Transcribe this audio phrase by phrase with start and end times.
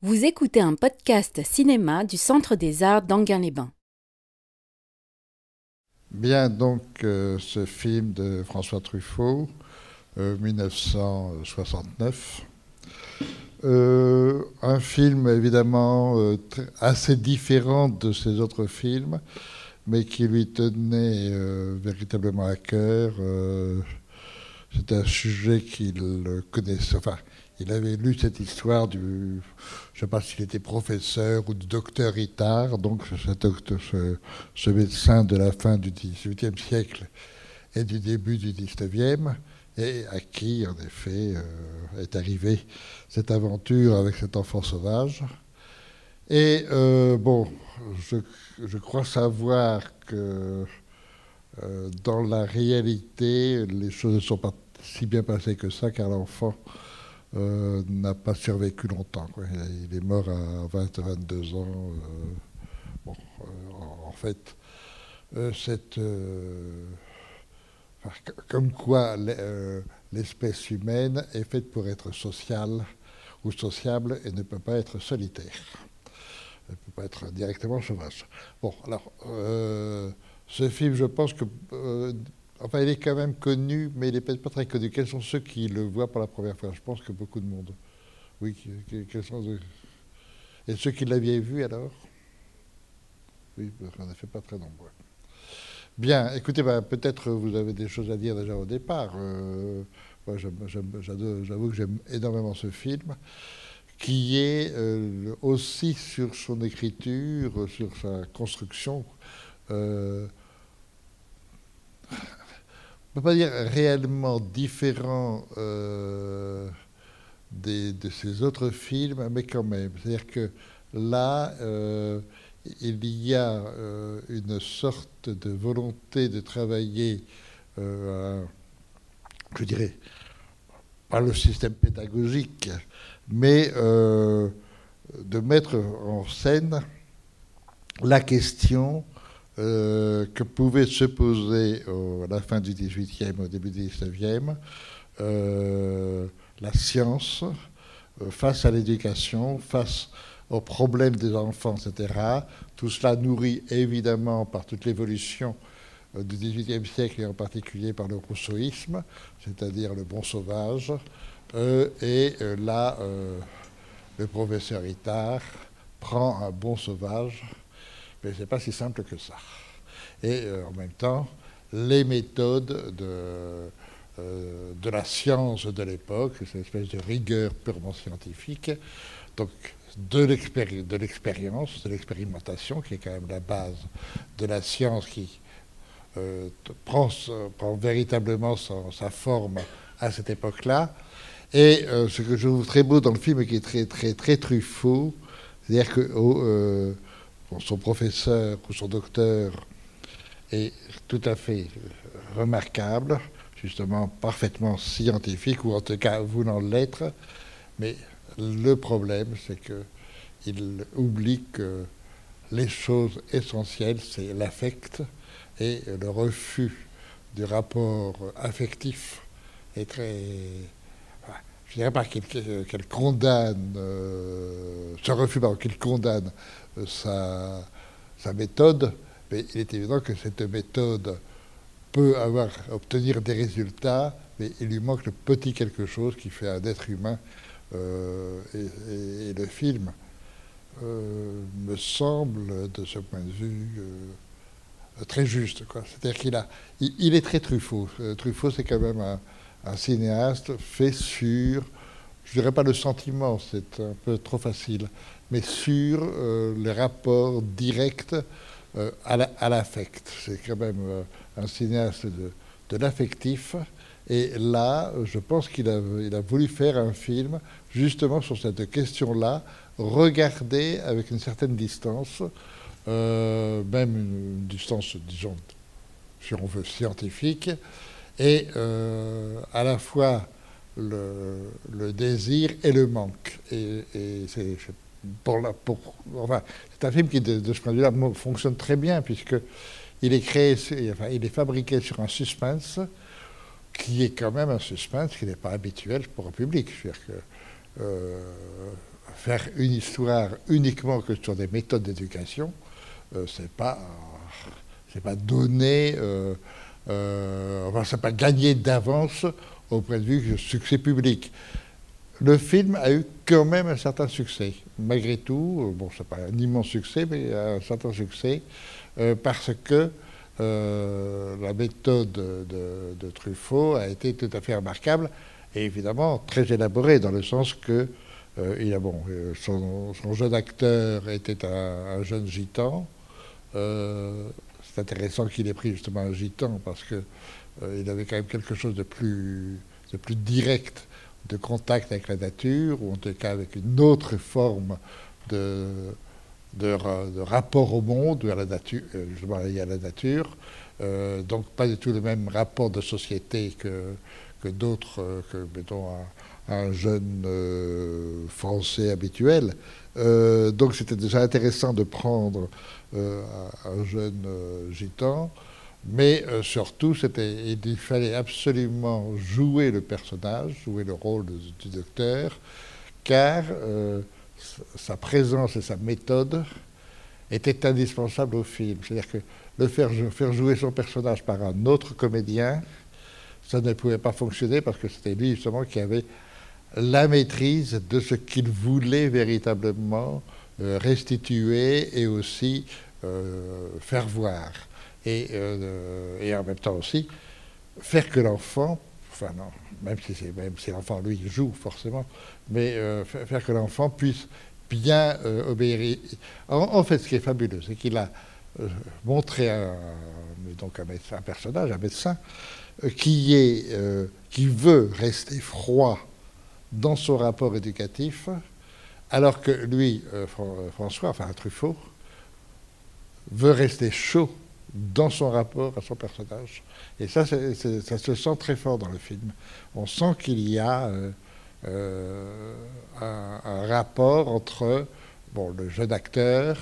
[0.00, 3.72] Vous écoutez un podcast cinéma du Centre des Arts d'Anguin-les-Bains.
[6.12, 9.48] Bien, donc, euh, ce film de François Truffaut,
[10.18, 12.42] euh, 1969.
[13.64, 16.36] Euh, un film évidemment euh,
[16.80, 19.18] assez différent de ses autres films,
[19.88, 23.14] mais qui lui tenait euh, véritablement à cœur.
[23.18, 23.80] Euh,
[24.76, 26.00] C'est un sujet qu'il
[26.52, 26.98] connaissait.
[27.60, 28.98] Il avait lu cette histoire du.
[28.98, 35.36] Je ne sais pas s'il était professeur ou du docteur Itard, donc ce, médecin de
[35.36, 37.08] la fin du XVIIIe siècle
[37.74, 39.34] et du début du XIXe,
[39.76, 42.64] et à qui, en effet, euh, est arrivée
[43.08, 45.24] cette aventure avec cet enfant sauvage.
[46.30, 47.48] Et euh, bon,
[48.08, 48.16] je,
[48.64, 50.64] je crois savoir que
[51.62, 56.08] euh, dans la réalité, les choses ne sont pas si bien passées que ça, car
[56.08, 56.54] l'enfant
[57.36, 59.26] euh, n'a pas survécu longtemps.
[59.38, 61.66] Il est- mort à 20, 22 ans.
[63.06, 63.12] euh, euh,
[64.06, 64.54] en fait,
[68.48, 72.84] comme quoi l'e- l'espèce humaine est faite pour être sociale
[73.44, 75.52] ou sociable et ne peut pas être solitaire.
[76.68, 78.26] Elle ne peut pas être directement sauvage.
[78.62, 79.12] Bon, alors,
[80.46, 81.44] ce film, je pense que.
[82.60, 84.90] Enfin, il est quand même connu, mais il n'est peut-être pas très connu.
[84.90, 86.70] Quels sont ceux qui le voient pour la première fois?
[86.72, 87.74] Je pense que beaucoup de monde.
[88.40, 88.56] Oui,
[89.10, 89.60] quels sont ceux-
[90.68, 91.92] Et ceux qui l'avaient vu alors?
[93.56, 94.90] Oui, on n'a fait pas très nombreux.
[95.96, 99.12] Bien, écoutez, bah, peut-être vous avez des choses à dire déjà au départ.
[99.16, 99.82] Euh,
[100.26, 103.16] moi, J'avoue que j'aime énormément ce film,
[103.98, 109.04] qui est euh, aussi sur son écriture, sur sa construction.
[109.70, 110.28] euh,
[113.18, 116.68] ne peut pas dire réellement différent euh,
[117.50, 119.92] des- de ses autres films, mais quand même.
[120.02, 120.50] C'est-à-dire que
[120.94, 122.20] là, euh,
[122.80, 127.24] il y a euh, une sorte de volonté de travailler,
[127.76, 128.44] je
[129.64, 129.96] dirais,
[131.08, 132.70] pas le système pédagogique,
[133.28, 134.50] mais de
[135.40, 136.80] mettre en scène
[138.02, 139.04] la question
[139.58, 144.54] euh, que pouvait se poser à la fin du XVIIIe, au début du XIXe,
[145.20, 146.28] euh,
[146.60, 147.42] la science
[148.22, 150.10] euh, face à l'éducation, face
[150.48, 152.14] aux problèmes des enfants, etc.
[152.76, 155.56] Tout cela nourri évidemment par toute l'évolution
[156.14, 159.02] du XVIIIe siècle et en particulier par le rousseauisme,
[159.44, 160.92] c'est-à-dire le bon sauvage.
[162.00, 162.96] Et là,
[164.18, 165.42] le professeur Itard
[166.00, 167.44] prend un bon sauvage,
[168.22, 169.36] mais ce n'est pas si simple que ça.
[170.22, 171.28] Et euh, en même temps,
[171.72, 173.70] les méthodes de,
[174.18, 178.70] euh, de la science de l'époque, cette espèce de rigueur purement scientifique,
[179.36, 179.50] donc
[179.96, 183.76] de l'expéri- de l'expérience, de l'expérimentation, qui est quand même la base
[184.38, 185.40] de la science qui
[186.16, 186.48] euh,
[186.84, 187.08] prend,
[187.76, 189.58] véritablement sa forme
[190.00, 190.94] à cette époque-là.
[191.52, 194.36] Et ce que je trouve très beau dans le film qui est très, très, très
[194.36, 195.14] Truffaut,
[195.62, 196.94] c'est-à-dire que
[197.58, 199.66] son professeur ou son docteur
[200.52, 200.72] est
[201.06, 203.18] tout à fait euh, remarquable,
[203.56, 207.12] justement parfaitement scientifique, ou en tout cas voulant l'être,
[207.78, 207.96] mais
[208.38, 209.82] le problème, c'est que
[210.46, 211.84] il oublie que
[212.52, 215.02] les choses essentielles, c'est l'affect
[215.60, 216.86] et le refus
[217.34, 219.22] du rapport affectif
[219.76, 220.14] est très.
[221.66, 226.30] Je ne dirais pas qu'il qu'elle condamne, euh, ce refus, qu'il condamne euh,
[226.86, 227.64] sa,
[228.34, 228.92] méthode,
[229.30, 231.18] mais il est évident que cette méthode
[231.92, 236.48] peut avoir, obtenir des résultats, mais il lui manque le petit quelque chose qui fait
[236.48, 237.18] un être humain.
[237.74, 239.92] euh, et, le film
[240.82, 245.62] euh, me semble, de ce point de vue, euh, très juste.
[245.84, 246.46] C'est-à-dire qu'il
[246.80, 247.88] il, est très Truffaut.
[248.16, 249.20] Truffaut, c'est quand même un,
[249.64, 251.64] un cinéaste fait sur,
[252.24, 254.88] je dirais pas le sentiment, c'est un peu trop facile,
[255.30, 258.14] mais sur euh, les rapports directs
[258.76, 260.10] euh, à la- à l'affect.
[260.24, 261.02] c'est quand même euh,
[261.36, 263.56] un cinéaste de, l'affectif.
[264.10, 265.80] Et là, je pense qu'il a,
[266.20, 267.40] voulu faire un film
[267.70, 269.42] justement sur cette question-là,
[269.78, 272.22] regarder avec une certaine distance,
[272.86, 275.36] même une, distance, disons,
[276.20, 277.50] si on veut, scientifique,
[278.18, 278.48] et
[279.52, 280.26] à la fois
[280.76, 283.38] le, désir et le manque.
[283.50, 283.84] Et,
[284.28, 284.56] c'est
[285.24, 289.36] c'est un film qui, de, ce point de vue-là, fonctionne très bien, puisque
[290.02, 292.80] il est enfin, est fabriqué sur un suspense
[293.72, 296.68] qui est quand même un suspense qui n'est pas habituel pour un public.
[296.70, 297.12] C'est-à-dire que
[297.80, 298.20] euh,
[299.14, 302.52] faire une histoire uniquement que sur des méthodes d'éducation,
[303.26, 303.78] c'est pas
[304.92, 305.94] c'est pas donner,
[306.86, 309.24] enfin c'est pas gagner d'avance
[309.70, 311.32] au point de du succès public.
[312.20, 315.72] Le film a eu quand même un certain succès, malgré tout.
[315.76, 318.42] Bon, c'est pas un immense succès, mais un certain succès,
[319.22, 319.90] parce que
[320.40, 325.10] euh, la méthode de, Truffaut a été tout à fait remarquable
[325.54, 327.88] et évidemment très élaborée dans le sens que
[328.38, 332.86] euh, a, bon, euh, son, jeune acteur était un, jeune gitan.
[333.52, 337.02] c'est intéressant qu'il ait pris justement un gitan parce que
[337.76, 339.58] il avait quand même quelque chose de plus,
[339.92, 340.86] de plus direct
[341.28, 344.78] de contact avec la nature, ou en tout cas avec une autre forme
[345.28, 345.66] de,
[346.54, 348.44] de, rapport au monde, à la
[348.94, 350.36] euh, à la nature.
[350.80, 353.94] Euh, donc pas du tout le même rapport de société que,
[354.42, 355.86] que d'autres, euh, que mettons
[356.48, 357.26] un, jeune
[358.28, 359.54] français habituel.
[359.94, 362.48] donc c'était déjà intéressant de prendre
[362.94, 364.24] un jeune
[364.70, 365.30] gitan,
[365.86, 372.38] mais surtout il fallait absolument jouer le personnage, jouer le rôle du docteur,
[373.04, 373.44] car
[374.76, 376.44] sa présence et sa méthode
[377.30, 378.78] étaient indispensables au film.
[378.82, 379.18] C'est-à-dire que
[379.58, 382.62] le faire, jouer son personnage par un autre comédien,
[383.46, 386.04] ça ne pouvait pas fonctionner parce que c'était lui justement qui avait
[386.76, 390.22] la maîtrise de ce qu'il voulait véritablement
[390.60, 392.66] euh, restituer et aussi
[393.04, 394.52] euh, faire voir.
[395.08, 397.08] Et, euh, et, en même temps aussi
[397.80, 398.78] faire que l'enfant,
[399.12, 399.50] enfin non,
[399.82, 402.04] même si, même si l'enfant lui joue forcément,
[402.50, 404.26] mais euh, faire que l'enfant puisse
[404.68, 405.98] bien euh, obéir.
[406.48, 408.10] En, fait, ce qui est fabuleux, c'est qu'il a
[408.60, 408.68] euh,
[409.04, 409.74] montré un,
[410.58, 412.16] donc un, personnage, un médecin,
[412.96, 413.76] qui, est,
[414.30, 415.98] qui veut rester froid
[416.70, 418.28] dans son rapport éducatif,
[419.10, 420.04] alors que lui,
[420.74, 421.76] François, enfin Truffaut,
[423.32, 424.32] veut rester chaud
[424.94, 426.62] dans son rapport à son personnage.
[427.00, 429.32] Et ça, ça se sent très fort dans le film.
[429.74, 430.90] On sent qu'il y a
[431.66, 432.54] euh,
[433.00, 434.86] un, rapport entre
[435.36, 436.56] le jeune acteur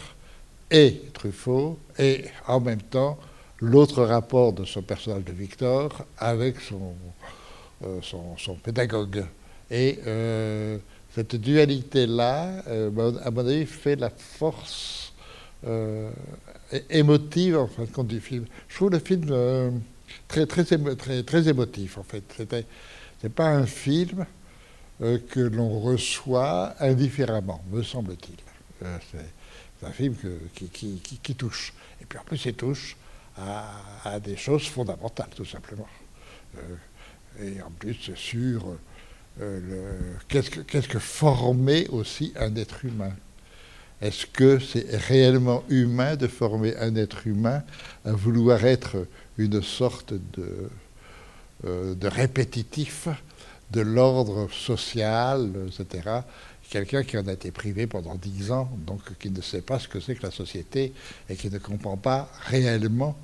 [0.70, 3.18] et Truffaut, et en même temps
[3.60, 6.94] l'autre rapport de son personnage de Victor avec son,
[7.84, 9.24] euh, son, pédagogue.
[9.70, 10.78] Et euh,
[11.14, 12.62] cette dualité-là,
[13.24, 15.14] à mon avis, fait la force
[16.90, 18.44] émotive en fin de compte du film.
[18.68, 19.82] Je trouve le film
[20.28, 22.22] très, très, très, très émotif en fait.
[23.20, 24.26] C'est pas un film
[25.02, 28.36] euh, que l'on reçoit indifféremment, me semble-t-il.
[28.86, 30.14] Euh, c'est un film
[30.54, 31.74] qui, touche.
[32.00, 32.96] Et puis en plus, il touche
[33.36, 35.88] à, des choses fondamentales, tout simplement.
[36.56, 38.78] Euh, et en plus, sur
[40.28, 43.12] qu'est-ce que, qu'est-ce que former aussi un être humain
[44.02, 47.62] Est-ce que c'est réellement humain de former un être humain
[48.04, 49.06] à vouloir être
[49.38, 50.70] une sorte de,
[51.94, 53.08] de répétitif
[53.70, 56.20] de l'ordre social, etc.
[56.70, 59.88] Quelqu'un qui en a été privé pendant dix ans, donc qui ne sait pas ce
[59.88, 60.92] que c'est que la société
[61.28, 63.16] et qui ne comprend pas réellement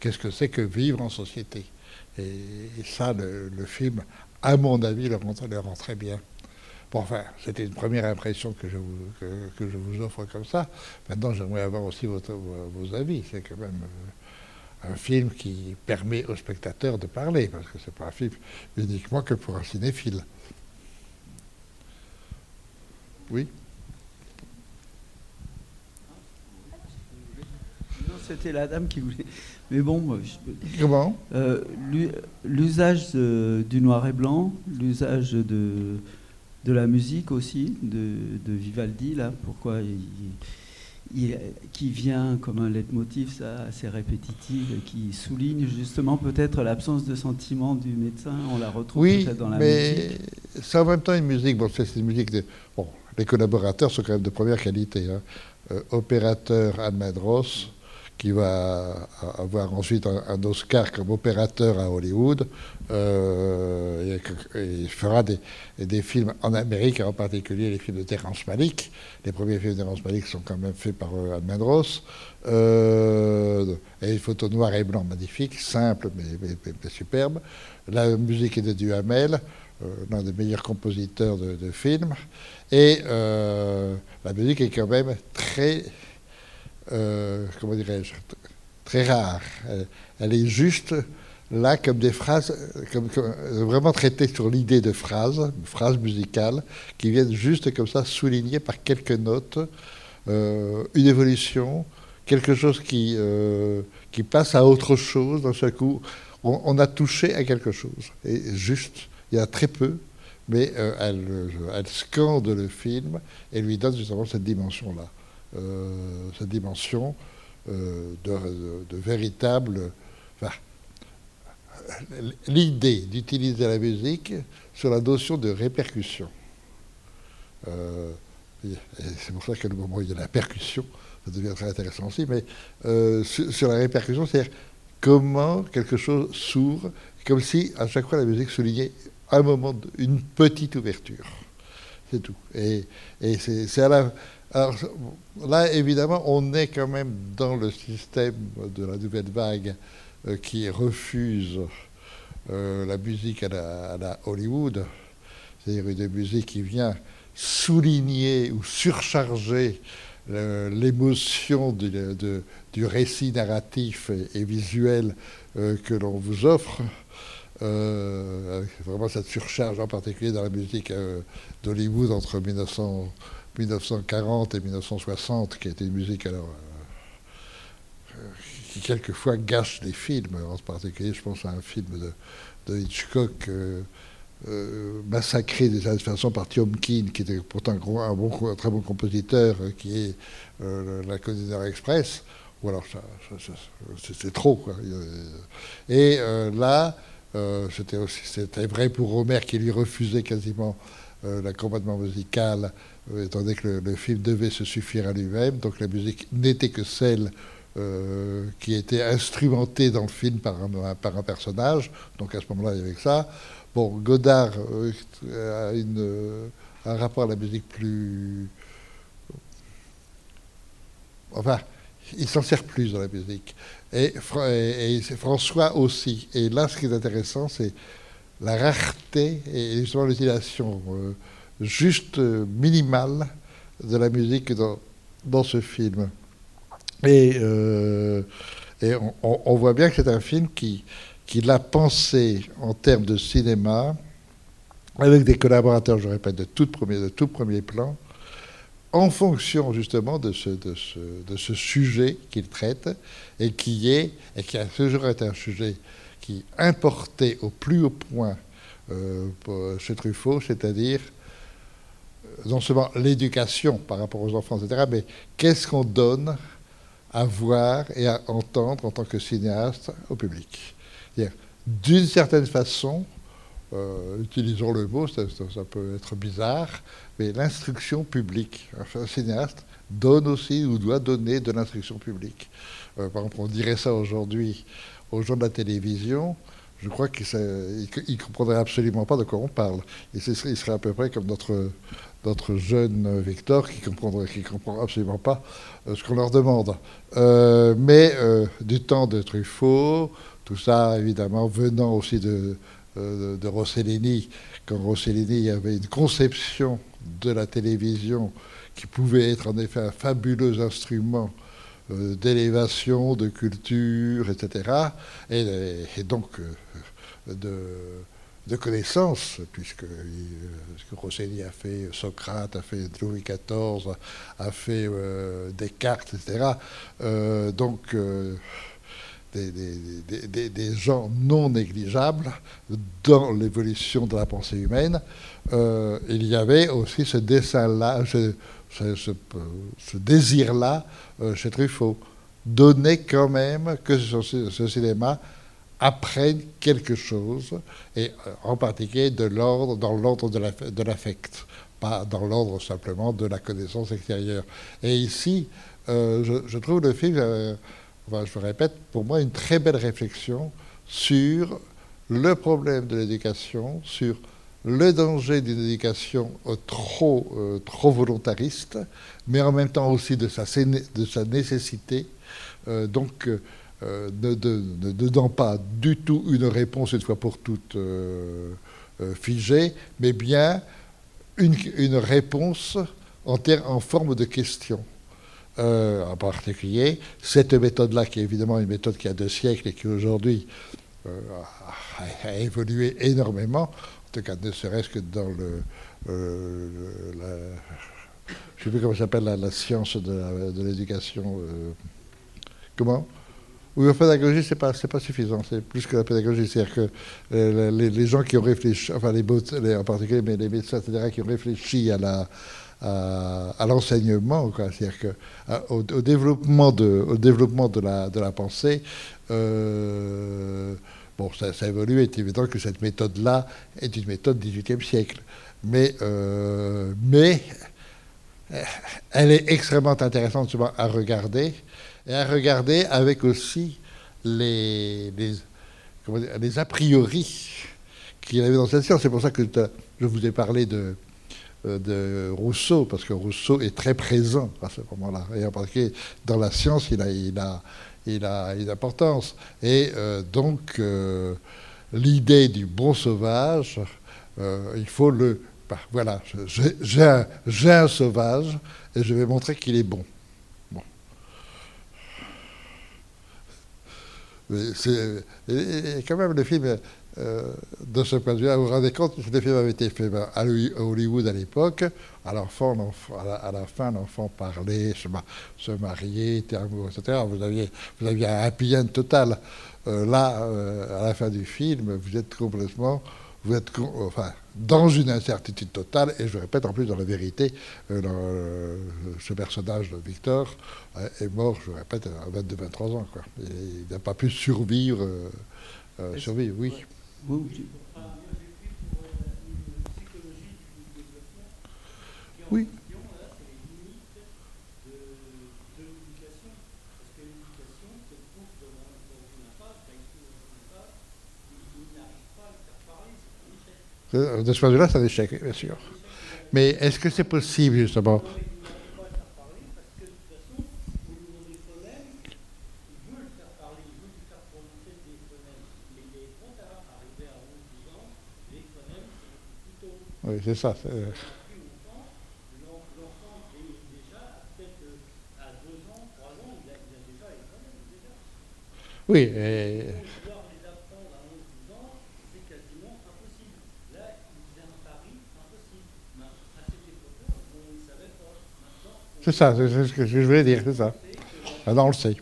[0.00, 1.64] qu'est-ce que c'est que vivre en société?
[2.18, 4.02] Et, ça, le, film,
[4.42, 6.20] à mon avis, le rend, très bien.
[6.90, 10.68] Bon, enfin, c'était une première impression que je, vous, que, je vous offre comme ça.
[11.08, 13.22] Maintenant, j'aimerais avoir aussi votre, vos, avis.
[13.30, 13.80] C'est quand même...
[13.82, 14.10] Euh,
[14.84, 18.32] un film qui permet au spectateur de parler, parce que ce n'est pas un film
[18.76, 20.24] uniquement que pour un cinéphile.
[23.30, 23.48] Oui?
[28.26, 29.24] C'était la dame qui voulait.
[29.70, 30.20] Mais bon,
[30.78, 31.16] comment?
[31.34, 31.64] Euh,
[32.44, 35.98] L'usage du noir et blanc, l'usage de,
[36.64, 41.38] de la musique aussi, de, de Vivaldi, là, pourquoi il,
[41.72, 47.74] qui vient comme un leitmotiv ça, assez répétitif, qui souligne justement peut-être l'absence de sentiment
[47.74, 48.34] du médecin.
[48.52, 50.10] On la retrouve peut-être dans la mais
[50.60, 51.56] C'est en même temps une musique.
[51.56, 52.30] Bon, c'est une musique.
[52.30, 52.44] De,
[52.76, 52.86] bon,
[53.16, 55.06] les collaborateurs sont quand même de première qualité.
[55.10, 55.22] Hein.
[55.70, 57.70] Euh, opérateur Anne Madros,
[58.18, 59.08] qui va
[59.38, 62.48] avoir ensuite un, Oscar comme opérateur à Hollywood.
[62.90, 64.18] Euh,
[64.54, 65.38] il fera des,
[65.78, 68.90] des, films en Amérique, en particulier les films de Terrence Malick.
[69.24, 71.48] Les premiers films de Terrence Malick sont quand même faits par euh, Anne
[72.46, 77.40] Euh, et une photo noir et blanc magnifique, simple mais, mais, superbe.
[77.88, 79.40] La musique est de Duhamel,
[79.82, 82.14] euh, l'un des meilleurs compositeurs de, de films.
[82.70, 83.94] Et euh,
[84.24, 85.84] la musique est quand même très
[86.92, 88.14] euh, comment dirais-je,
[88.84, 89.40] très rare.
[90.20, 90.94] Elle, est juste
[91.50, 92.56] là comme des phrases,
[92.92, 93.08] comme,
[93.66, 96.62] vraiment traitées sur l'idée de phrases, phrases musicales,
[96.96, 99.58] qui viennent juste comme ça souligner par quelques notes
[100.26, 101.86] une évolution,
[102.26, 103.16] quelque chose qui,
[104.12, 106.02] qui passe à autre chose d'un seul coup.
[106.44, 108.12] On, a touché à quelque chose.
[108.24, 109.98] Et juste, il y a très peu,
[110.48, 113.20] mais elle, elle, scande le film
[113.52, 115.08] et lui donne justement cette dimension-là.
[115.52, 117.14] Cette dimension
[117.70, 119.92] euh, de, véritable.
[122.46, 124.32] L'idée d'utiliser la musique
[124.74, 126.28] sur la notion de répercussion.
[127.66, 128.12] Euh,
[129.18, 130.84] c'est pour ça qu'à le moment où il y a la percussion,
[131.24, 132.44] ça devient très intéressant aussi, mais
[132.86, 134.52] euh, sur, la répercussion, c'est-à-dire
[135.00, 136.90] comment quelque chose s'ouvre,
[137.26, 138.92] comme si à chaque fois la musique soulignait
[139.30, 141.26] un moment, une petite ouverture.
[142.10, 142.36] C'est tout.
[142.54, 142.86] Et
[143.38, 144.14] c'est à la
[144.54, 144.74] alors
[145.46, 148.34] là, évidemment, on est quand même dans le système
[148.74, 149.74] de la nouvelle vague
[150.26, 151.60] euh, qui refuse
[152.50, 153.48] euh, la musique à
[153.98, 154.86] la, Hollywood,
[155.58, 156.96] c'est-à-dire une musique qui vient
[157.34, 159.82] souligner ou surcharger
[160.30, 165.14] euh, l'émotion du, récit narratif et, visuel
[165.54, 166.80] que l'on vous offre.
[167.60, 170.92] vraiment cette surcharge en particulier dans la musique
[171.62, 173.12] d'Hollywood entre 1900
[173.58, 176.48] 1940 et 1960, qui était une musique alors,
[178.14, 178.28] euh,
[178.72, 180.38] qui quelquefois gâche des films.
[180.48, 181.86] En particulier, je pense à un film
[182.66, 183.48] de, Hitchcock.
[183.48, 183.82] Euh,
[184.46, 189.56] euh, massacré des années façon par Tiomkin, qui était pourtant un, bon, très bon compositeur,
[189.76, 190.14] qui est
[190.60, 192.22] la Condor Express.
[192.62, 192.84] Ou alors,
[193.96, 194.54] c'est trop.
[194.54, 194.76] Quoi.
[195.88, 196.18] Et
[196.54, 196.96] là,
[197.68, 200.76] c'était vrai pour Romer, qui lui refusait quasiment
[201.24, 202.70] l'accompagnement musical euh,
[203.16, 206.84] étant donné que le, film devait se suffire à lui-même, donc la musique n'était que
[206.84, 207.30] celle
[207.76, 212.46] euh, qui était instrumentée dans le film par un, par un personnage, donc à ce
[212.50, 213.28] moment-là, il y avait que ça.
[213.74, 214.52] Bon, Godard
[215.26, 216.48] euh,
[216.84, 218.48] a un rapport à la musique plus...
[221.32, 221.60] Enfin,
[222.16, 223.54] il s'en sert plus dans la musique.
[223.92, 224.14] Et,
[225.16, 226.28] François aussi.
[226.34, 227.72] Et là, ce qui est intéressant, c'est
[228.40, 230.80] la rareté et justement l'utilisation
[231.60, 233.26] juste minimale
[233.82, 234.78] de la musique dans,
[235.24, 236.10] dans ce film.
[237.04, 238.22] Et, euh,
[238.82, 240.84] et on, voit bien que c'est un film qui,
[241.26, 243.96] qui l'a pensé en termes de cinéma,
[244.98, 247.96] avec des collaborateurs, je répète, de tout premier, de tout premier plan,
[248.92, 252.88] en fonction justement de ce, de ce, de ce sujet qu'il traite,
[253.38, 255.76] et qui est, et qui a toujours été un sujet
[256.20, 258.36] qui importait au plus haut point
[258.90, 259.28] euh,
[259.78, 261.00] chez Truffaut, c'est-à-dire
[262.46, 265.04] non seulement l'éducation par rapport aux enfants, etc., mais
[265.36, 266.36] qu'est-ce qu'on donne
[267.12, 270.74] à voir et à entendre en tant que cinéaste au public?
[271.66, 273.04] D'une certaine façon,
[273.74, 275.24] euh, utilisons le mot, ça,
[275.68, 276.70] peut être bizarre,
[277.18, 278.70] mais l'instruction publique.
[278.94, 282.48] un cinéaste donne aussi ou doit donner de l'instruction publique.
[282.98, 284.64] Euh, par exemple, on dirait ça aujourd'hui
[285.10, 286.36] aux gens de la télévision
[286.80, 289.80] je crois qu'il ne comprendrait absolument pas de quoi on parle.
[290.14, 291.70] il serait à peu près comme notre,
[292.24, 295.42] notre jeune Victor qui comprendrait, qui comprend absolument pas
[295.86, 296.74] euh, ce qu'on leur demande.
[297.16, 300.12] Euh, mais euh, du temps de Truffaut,
[300.44, 302.56] tout ça évidemment venant aussi de,
[302.96, 304.28] de, Rossellini,
[304.66, 306.78] quand Rossellini avait une conception
[307.20, 308.32] de la télévision
[308.74, 311.30] qui pouvait être en effet un fabuleux instrument
[311.90, 314.70] d'élévation, de culture, etc.
[315.30, 316.40] Et, donc
[317.26, 317.52] de
[318.48, 323.94] de connaissances, puisque, euh, Rosselli a fait Socrate, a fait Louis XIV,
[324.38, 326.52] a fait euh, Descartes, etc.
[327.02, 327.94] Euh, donc,
[329.34, 332.32] des, gens non négligeables
[333.04, 335.00] dans l'évolution de la pensée humaine.
[335.52, 338.32] il y avait aussi ce dessin-là, ce,
[339.94, 340.86] désir-là
[341.34, 341.98] chez Truffaut.
[342.46, 345.20] Donner quand même que ce cinéma
[345.80, 347.58] apprennent quelque chose,
[347.94, 351.46] et euh, en particulier de l'ordre, dans l'ordre de l'affect,
[351.80, 354.44] pas dans l'ordre simplement de la connaissance extérieure.
[354.82, 355.48] Et ici,
[355.88, 357.54] euh, je, trouve le film, euh,
[358.10, 360.50] je répète, pour moi une très belle réflexion
[360.86, 361.60] sur
[362.10, 364.16] le problème de l'éducation, sur
[364.64, 366.32] le danger d'une éducation
[366.66, 368.78] trop, trop volontariste,
[369.28, 372.06] mais en même temps aussi de sa, de sa nécessité.
[372.66, 373.28] donc,
[373.84, 374.34] euh, ne,
[374.90, 378.52] donnant pas du tout une réponse une fois pour toutes euh,
[379.00, 380.62] euh, figée, mais bien
[381.36, 382.76] une, réponse
[383.24, 384.84] en, en, forme de question.
[385.56, 389.86] en particulier, cette méthode-là, qui est évidemment une méthode qui a deux siècles et qui
[389.86, 390.48] aujourd'hui
[392.24, 395.62] a, évolué énormément, en tout cas ne serait-ce que dans le,
[397.16, 397.36] la,
[398.56, 401.40] je ne sais plus comment s'appelle la, science de l'éducation.
[402.76, 403.06] comment?
[403.78, 406.48] Oui, la pédagogie, ce n'est pas, pas suffisant, c'est plus que la pédagogie.
[406.48, 406.90] C'est-à-dire que
[407.30, 411.26] les, gens qui ont réfléchi, enfin les, en particulier mais les médecins, etc., qui ont
[411.26, 412.28] réfléchi à la,
[412.80, 415.14] à, l'enseignement, c'est-à-dire
[415.68, 418.82] au, développement de, au développement de la, de la pensée,
[419.30, 420.74] euh,
[421.16, 423.46] bon, ça, ça évolue, est évident que cette méthode-là
[423.80, 425.22] est une méthode du XVIIIe siècle.
[425.62, 427.42] Mais, euh, mais
[429.12, 431.54] elle est extrêmement intéressante à regarder,
[432.08, 433.78] et à regarder avec aussi
[434.24, 437.50] les, les, a priori
[438.20, 439.02] qu'il avait dans cette science.
[439.02, 439.42] C'est pour ça que
[440.00, 440.96] je vous ai parlé de,
[441.66, 445.26] euh, de Rousseau, parce que Rousseau est très présent à ce moment-là.
[445.36, 445.92] Et en particulier
[446.24, 447.62] dans la science, il a, il a,
[448.06, 449.36] il a une importance.
[449.62, 451.34] Et euh, donc, euh,
[451.92, 453.80] l'idée du bon sauvage,
[454.76, 455.40] il faut le.
[455.68, 458.56] Bah, voilà, j'ai un, sauvage
[458.94, 459.82] et je vais montrer qu'il est.
[459.82, 460.04] Bon.
[464.74, 466.78] C'est quand même le film
[467.18, 467.42] euh,
[467.84, 470.10] de ce point de vue, vous vous rendez compte, que le film avait été fait
[470.34, 471.84] à Hollywood à l'époque.
[472.24, 472.46] À, à, la,
[473.66, 477.18] fin, l'enfant parlait, se, mariait, était amoureux, etc.
[477.28, 479.38] Vous aviez, vous aviez un happy end total.
[479.86, 483.02] Euh, là, euh, à la fin du film, vous êtes complètement
[483.48, 487.52] vous êtes enfin, dans une incertitude totale, et je répète en plus dans la vérité,
[487.88, 490.54] ce personnage de Victor
[491.20, 493.06] est mort, je répète, à 22-23 ans.
[493.10, 493.22] Quoi.
[493.38, 495.08] il n'a pas pu survivre.
[496.16, 496.72] survivre, oui.
[502.50, 502.68] Oui.
[514.12, 515.76] De ce point de vue-là, c'est un échec, bien sûr.
[516.52, 518.22] Mais est-ce que c'est possible, justement?
[530.24, 530.74] Oui, c'est ça.
[530.86, 531.10] Euh.
[539.08, 539.20] Oui.
[539.20, 539.84] Et...
[549.28, 550.94] C'est ça, c'est ce que je voulais dire, c'est ça.
[551.66, 552.16] Maintenant, on le sait.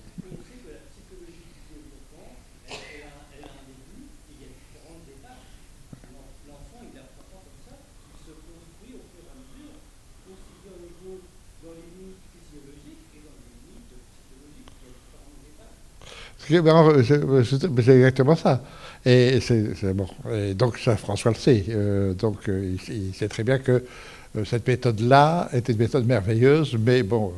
[17.85, 18.64] C'est exactement ça.
[19.05, 20.09] Et c'est bon.
[20.33, 21.66] Et donc ça, François le sait.
[21.69, 23.85] Euh, donc euh, il, sait très bien que
[24.45, 27.33] cette méthode-là était une méthode merveilleuse, mais bon,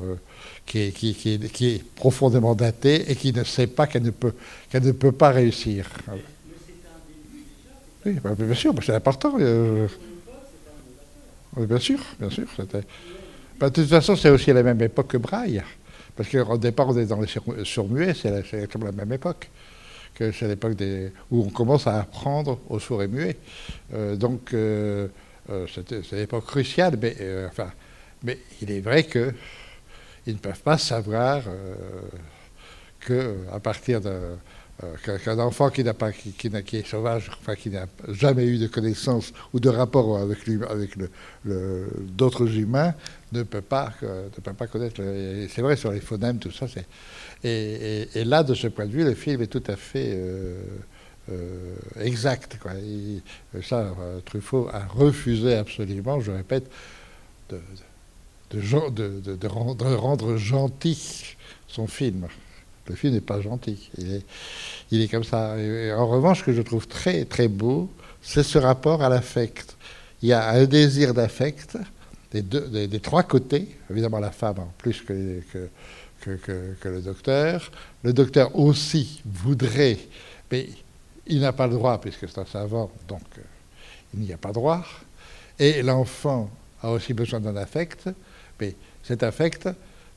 [0.67, 4.35] qui est, qui, est, est, profondément datée et qui ne sait pas qu'elle ne peut
[4.71, 5.89] qu'elle ne peut pas réussir.
[8.05, 9.37] Oui, bah, bien sûr, c'est important.
[9.39, 9.89] bien
[11.79, 12.47] sûr, bien sûr.
[13.59, 15.63] Bah, de toute façon, c'est aussi la même époque que Braille.
[16.17, 17.29] Parce qu'au départ, on est dans les
[17.65, 19.49] surmuets, c'est comme la même époque.
[20.15, 20.73] que C'est l'époque
[21.31, 23.37] où on commence à apprendre aux sourds et muets.
[23.95, 25.09] Euh, donc, euh,
[25.51, 27.17] euh, c'est une époque cruciale, mais,
[27.49, 27.71] enfin,
[28.23, 29.35] mais il est vrai qu'ils
[30.27, 31.43] ne peuvent pas savoir
[33.01, 34.37] qu'à partir de
[34.85, 39.33] euh, qu'un enfant qui, pas, qui, qui, est sauvage, qui n'a jamais eu de connaissance
[39.53, 40.39] ou de rapport avec,
[41.45, 42.95] d'autres humains,
[43.33, 45.03] ne peut pas, euh, ne peut pas connaître.
[45.49, 46.67] c'est vrai sur les phonèmes, tout ça.
[47.43, 50.63] Et, là, de ce point de vue, le film est tout à fait euh,
[52.01, 52.59] exact.
[52.61, 52.73] Quoi.
[53.63, 56.71] ça, Truffaut a refusé absolument, je répète,
[57.51, 57.61] de,
[58.51, 61.37] de, rendre, gentil
[61.67, 62.27] son film.
[62.89, 63.91] Le film n'est pas gentil.
[63.99, 64.25] Il est,
[64.91, 65.55] il est comme ça.
[65.97, 67.91] en revanche, ce que je trouve très, très beau,
[68.23, 69.77] c'est ce rapport à l'affect.
[70.23, 71.77] Il y a un désir d'affect
[72.33, 75.41] des, des, trois côtés, évidemment la femme plus que,
[76.21, 76.37] que,
[76.81, 77.71] que, le docteur.
[78.03, 79.99] Le docteur aussi voudrait,
[80.51, 80.69] mais
[81.29, 83.43] il n'a pas le droit, puisque c'est un savant, donc euh,
[84.15, 84.85] il n'y a pas droit.
[85.59, 86.51] Et l'enfant
[86.83, 88.09] a aussi besoin d'un affect,
[88.61, 89.69] mais cet affect,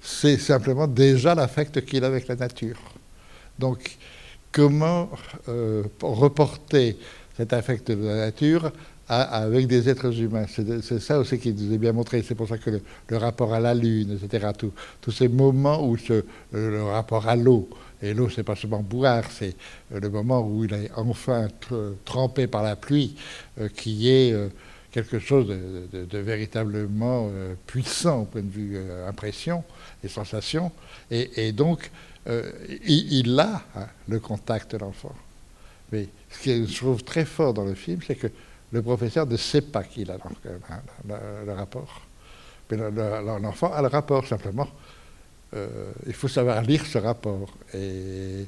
[0.02, 2.80] c'est simplement déjà l'affect qu'il a avec la nature.
[3.60, 3.98] Donc,
[4.52, 5.10] comment
[5.50, 6.98] euh, reporter
[7.38, 8.72] cet affect de la nature
[9.08, 10.46] avec des êtres humains?
[10.48, 12.24] C'est ça aussi qui nous est bien montré.
[12.26, 14.48] C'est pour ça que le, rapport à la Lune, etc.,
[15.02, 15.98] tous ces moments où
[16.52, 17.70] le rapport à l'eau,
[18.02, 19.56] et l'eau, c'est pas seulement boire, c'est
[19.92, 21.48] le moment où il est enfin
[22.06, 23.16] trempé par la pluie,
[23.76, 24.34] qui est
[24.92, 27.30] quelque chose de, véritablement
[27.68, 29.64] puissant au point de vue impression
[30.04, 30.72] et sensation.
[31.12, 31.92] Et, donc,
[32.88, 35.16] il, a hein, le contact de l'enfant.
[35.92, 38.28] Mais ce que je trouve très fort dans le film, c'est que
[38.72, 40.18] le professeur ne sait pas qu'il a
[41.46, 42.02] le, rapport.
[42.70, 44.68] Mais l'enfant a le rapport, simplement.
[45.54, 47.50] Euh, il faut savoir lire ce rapport.
[47.74, 48.46] Et,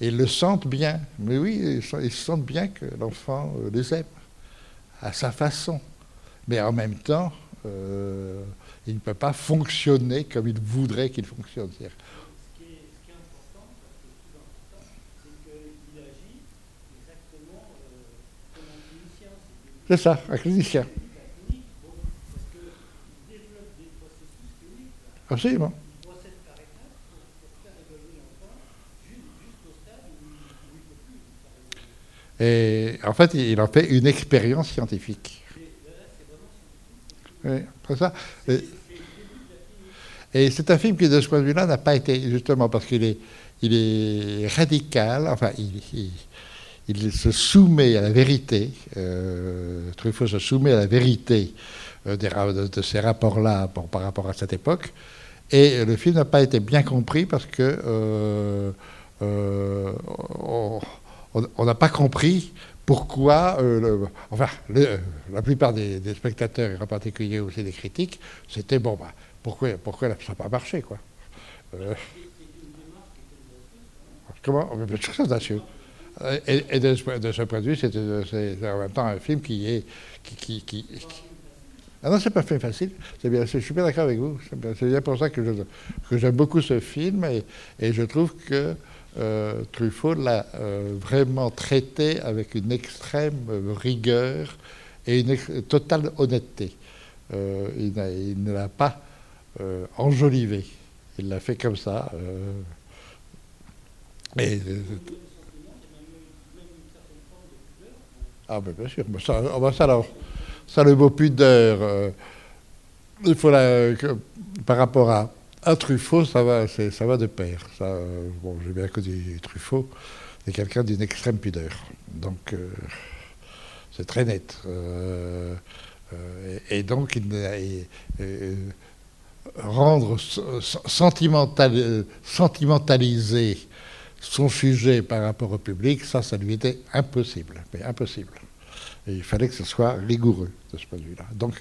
[0.00, 1.00] ils le sentent bien.
[1.18, 4.04] Mais oui, ils, sentent bien que l'enfant euh, les aime,
[5.00, 5.80] à sa façon.
[6.48, 7.32] Mais en même temps,
[7.64, 8.42] euh,
[8.86, 11.70] il ne peut pas fonctionner comme il voudrait qu'il fonctionne.
[19.88, 20.84] C'est ça, un clinicien.
[25.30, 25.72] Absolument.
[32.38, 35.42] Et en fait, il en fait une expérience scientifique.
[37.44, 38.12] Oui, c'est ça.
[40.34, 42.84] Et, c'est un film qui, de ce point de vue-là, n'a pas été, justement, parce
[42.84, 45.50] qu'il est, radical, enfin,
[46.88, 51.54] il, se soumet à la vérité, euh, Truffaut se soumet à la vérité
[52.06, 54.92] euh, de, ces rapports-là par rapport à cette époque,
[55.50, 58.72] et le film n'a pas été bien compris parce que euh,
[59.20, 60.80] on
[61.64, 62.52] n'a pas compris
[62.84, 63.58] pourquoi,
[64.30, 64.48] enfin,
[65.32, 70.08] la plupart des, spectateurs, et en particulier aussi des critiques, c'était bon, bah, pourquoi, pourquoi
[70.10, 70.98] ça n'a pas marché, quoi.
[74.42, 75.60] comment Bien sûr, c'est
[76.22, 77.94] euh, et, de, ce, point de vue, c'est
[78.66, 79.84] en même temps un film qui est.
[80.22, 80.86] Qui, qui,
[82.02, 82.90] Ah non, c'est pas fait facile.
[83.22, 84.38] Bien, je suis bien d'accord avec vous.
[84.78, 85.42] C'est bien, pour ça que,
[86.12, 88.74] j'aime beaucoup ce film et je trouve que
[89.18, 94.56] euh, Truffaut l'a euh, vraiment traité avec une extrême rigueur
[95.06, 96.76] et une totale honnêteté.
[97.32, 97.92] il,
[98.42, 99.00] ne l'a pas
[99.96, 100.64] enjolivé.
[101.18, 102.10] Il l'a fait comme ça.
[104.38, 104.60] et,
[108.48, 109.04] Ah, bien sûr.
[109.24, 110.02] ça, oh, ben, ça,
[110.68, 112.10] ça, le mot pudeur, euh,
[113.24, 113.90] il faut la,
[114.64, 115.30] par rapport à,
[115.66, 117.60] un Truffaut, ça va, ça va de pair.
[117.78, 118.28] Ça, euh,
[118.64, 119.88] j'ai bien connu Truffaut,
[120.44, 121.70] c'est quelqu'un d'une extrême pudeur.
[122.08, 122.68] Donc, euh,
[123.92, 124.56] c'est très net.
[126.70, 127.18] et, donc,
[129.56, 133.58] rendre sentimental, sentimentaliser
[134.20, 138.32] son sujet par rapport au public, ça, ça lui était impossible, mais impossible.
[139.06, 141.26] Il fallait que ce soit rigoureux de ce point de vue-là.
[141.34, 141.54] Donc,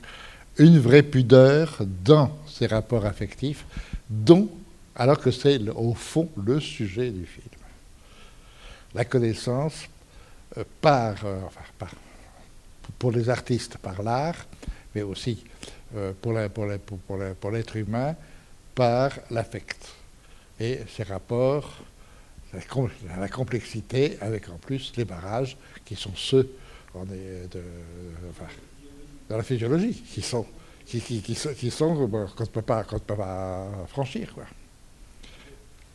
[0.57, 3.65] une vraie pudeur dans ses rapports affectifs,
[4.09, 4.49] dont,
[4.95, 7.47] alors que c'est au fond le sujet du film.
[8.93, 9.87] La connaissance
[10.57, 11.41] euh, par, euh,
[11.77, 11.91] par,
[12.97, 14.45] pour les artistes par l'art,
[14.93, 15.43] mais aussi
[15.95, 18.15] euh, pour l'être humain
[18.73, 19.93] par l'affect.
[20.59, 21.81] Et ces rapports
[23.17, 26.49] la complexité, avec en plus les barrages qui sont ceux
[26.95, 27.61] de,
[29.29, 30.45] la physiologie, qui sont,
[30.85, 34.33] qui, qui, qui, qui sont qu'on ne peut pas, peut pas franchir.
[34.33, 34.45] Quoi.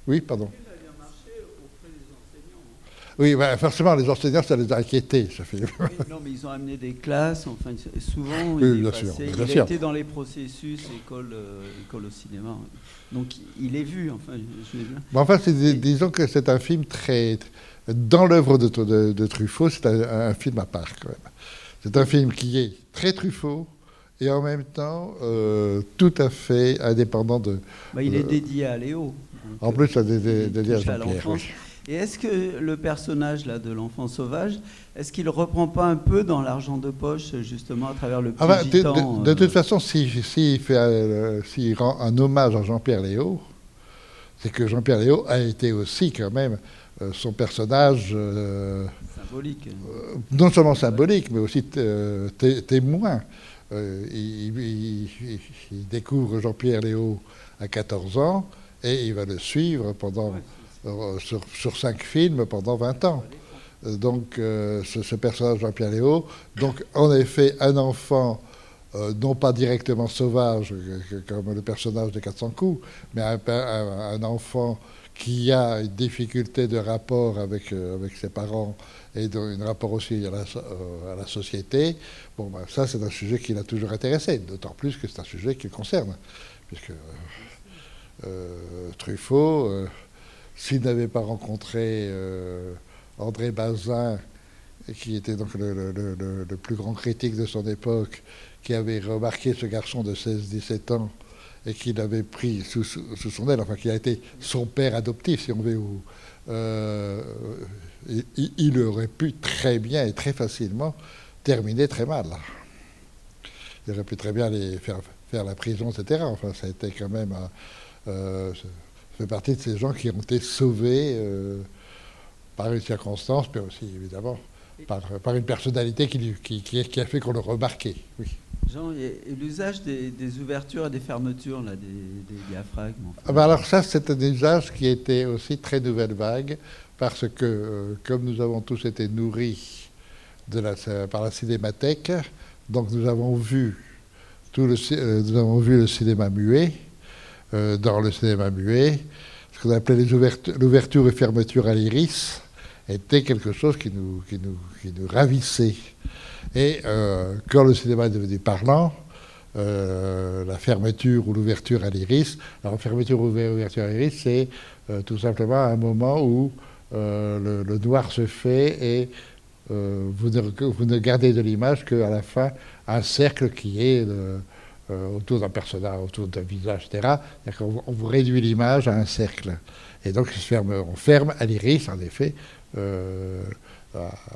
[0.06, 0.50] Oui, pardon.
[3.20, 5.60] Oui, bah, forcément, les enseignants, ça les a inquiétés, ça fait.
[6.08, 9.76] non, mais ils ont amené des classes, enfin, souvent, oui, il, sûr, il a été
[9.76, 12.56] dans les processus, école, euh, école au cinéma.
[13.12, 13.26] Donc,
[13.60, 14.32] il est vu, enfin,
[14.72, 15.02] je, l'ai bien.
[15.12, 17.38] enfin, disons que c'est un film très...
[17.88, 21.18] Dans l'œuvre de, de, Truffaut, c'est un, film à part, quand même.
[21.82, 23.66] C'est un film qui est très Truffaut,
[24.20, 27.58] et en même temps euh, tout à fait indépendant de.
[27.94, 29.14] Bah, il est dédié à Léo.
[29.60, 31.24] En plus, il est dédié à Jean-Pierre.
[31.88, 34.60] Et est-ce que le personnage là, de l'enfant sauvage,
[34.94, 38.32] est-ce qu'il ne reprend pas un peu dans l'argent de poche, justement, à travers le
[38.32, 41.40] petit ah de, de, toute euh, façon, s'il si, euh,
[41.76, 43.40] rend un hommage à Jean-Pierre Léo,
[44.38, 46.58] c'est que Jean-Pierre Léo a été aussi, quand même,
[47.02, 48.14] euh, son personnage...
[49.16, 49.68] symbolique.
[50.30, 53.22] non seulement symbolique, mais aussi témoin.
[53.72, 55.08] Il,
[55.90, 57.20] découvre Jean-Pierre Léo
[57.60, 58.46] à 14 ans
[58.82, 60.34] et il va le suivre pendant...
[60.86, 63.22] Euh, sur, cinq films pendant 20 ans.
[63.84, 68.40] Euh, donc, euh, ce, personnage Jean-Pierre Léo, donc en effet, un enfant
[69.20, 70.74] non pas directement sauvage,
[71.28, 74.80] comme le personnage de 400 coups, mais un, enfant
[75.20, 78.74] qui a une difficulté de rapport avec, avec ses parents
[79.14, 80.44] et un rapport aussi à la,
[81.12, 81.94] à la société,
[82.38, 85.24] bon, ben, ça c'est un sujet qui l'a toujours intéressé, d'autant plus que c'est un
[85.24, 86.16] sujet qui le concerne,
[86.68, 86.92] puisque
[88.98, 89.86] Truffaut,
[90.56, 92.10] s'il n'avait pas rencontré
[93.18, 94.18] André Bazin,
[94.94, 98.22] qui était donc le, plus grand critique de son époque,
[98.62, 101.10] qui avait remarqué ce garçon de 16-17 ans
[101.66, 105.52] et qui l'avait pris sous, son aile, enfin qui a été son père adoptif, si
[105.52, 105.78] on veut,
[106.48, 107.22] euh,
[108.36, 110.94] il, aurait pu très bien et très facilement
[111.44, 112.26] terminer très mal.
[113.86, 116.22] Il aurait pu très bien aller faire, faire la prison, etc.
[116.24, 117.34] Enfin, ça a été quand même...
[118.08, 118.68] Euh, ça
[119.18, 121.60] fait partie de ces gens qui ont été sauvés euh,
[122.56, 124.38] par une circonstance, mais aussi évidemment
[124.86, 127.96] par, une personnalité qui, qui, a fait qu'on le remarquait.
[128.18, 128.26] Oui.
[128.72, 133.82] Jean, et, l'usage des, ouvertures et des fermetures, là, des, diaphragmes ah ben Alors ça,
[133.82, 136.56] c'est un usage qui était aussi très nouvelle vague,
[136.98, 139.88] parce que euh, comme nous avons tous été nourris
[141.10, 142.12] par la cinémathèque,
[142.68, 143.76] donc nous avons vu,
[144.52, 146.72] tout le, euh, nous avons vu le cinéma muet,
[147.54, 149.00] euh, dans le cinéma muet,
[149.52, 152.40] ce qu'on appelait l'ouverture et fermeture à l'iris,
[152.88, 155.74] était quelque chose qui nous, qui nous, qui nous ravissait.
[156.54, 158.92] Et euh, quand le cinéma est devenu parlant,
[159.56, 164.48] euh, la fermeture ou l'ouverture à l'iris, la fermeture ou l'ouverture à l'iris, c'est
[164.90, 166.52] euh, tout simplement un moment où
[166.92, 169.10] le, noir se fait et
[169.68, 172.50] vous ne, vous, ne, gardez de l'image qu'à la fin
[172.88, 174.04] un cercle qui est
[174.88, 177.14] autour d'un personnage, autour d'un visage, etc.
[177.60, 179.56] On, on vous réduit l'image à un cercle.
[180.04, 182.34] Et donc on ferme à l'iris, en effet,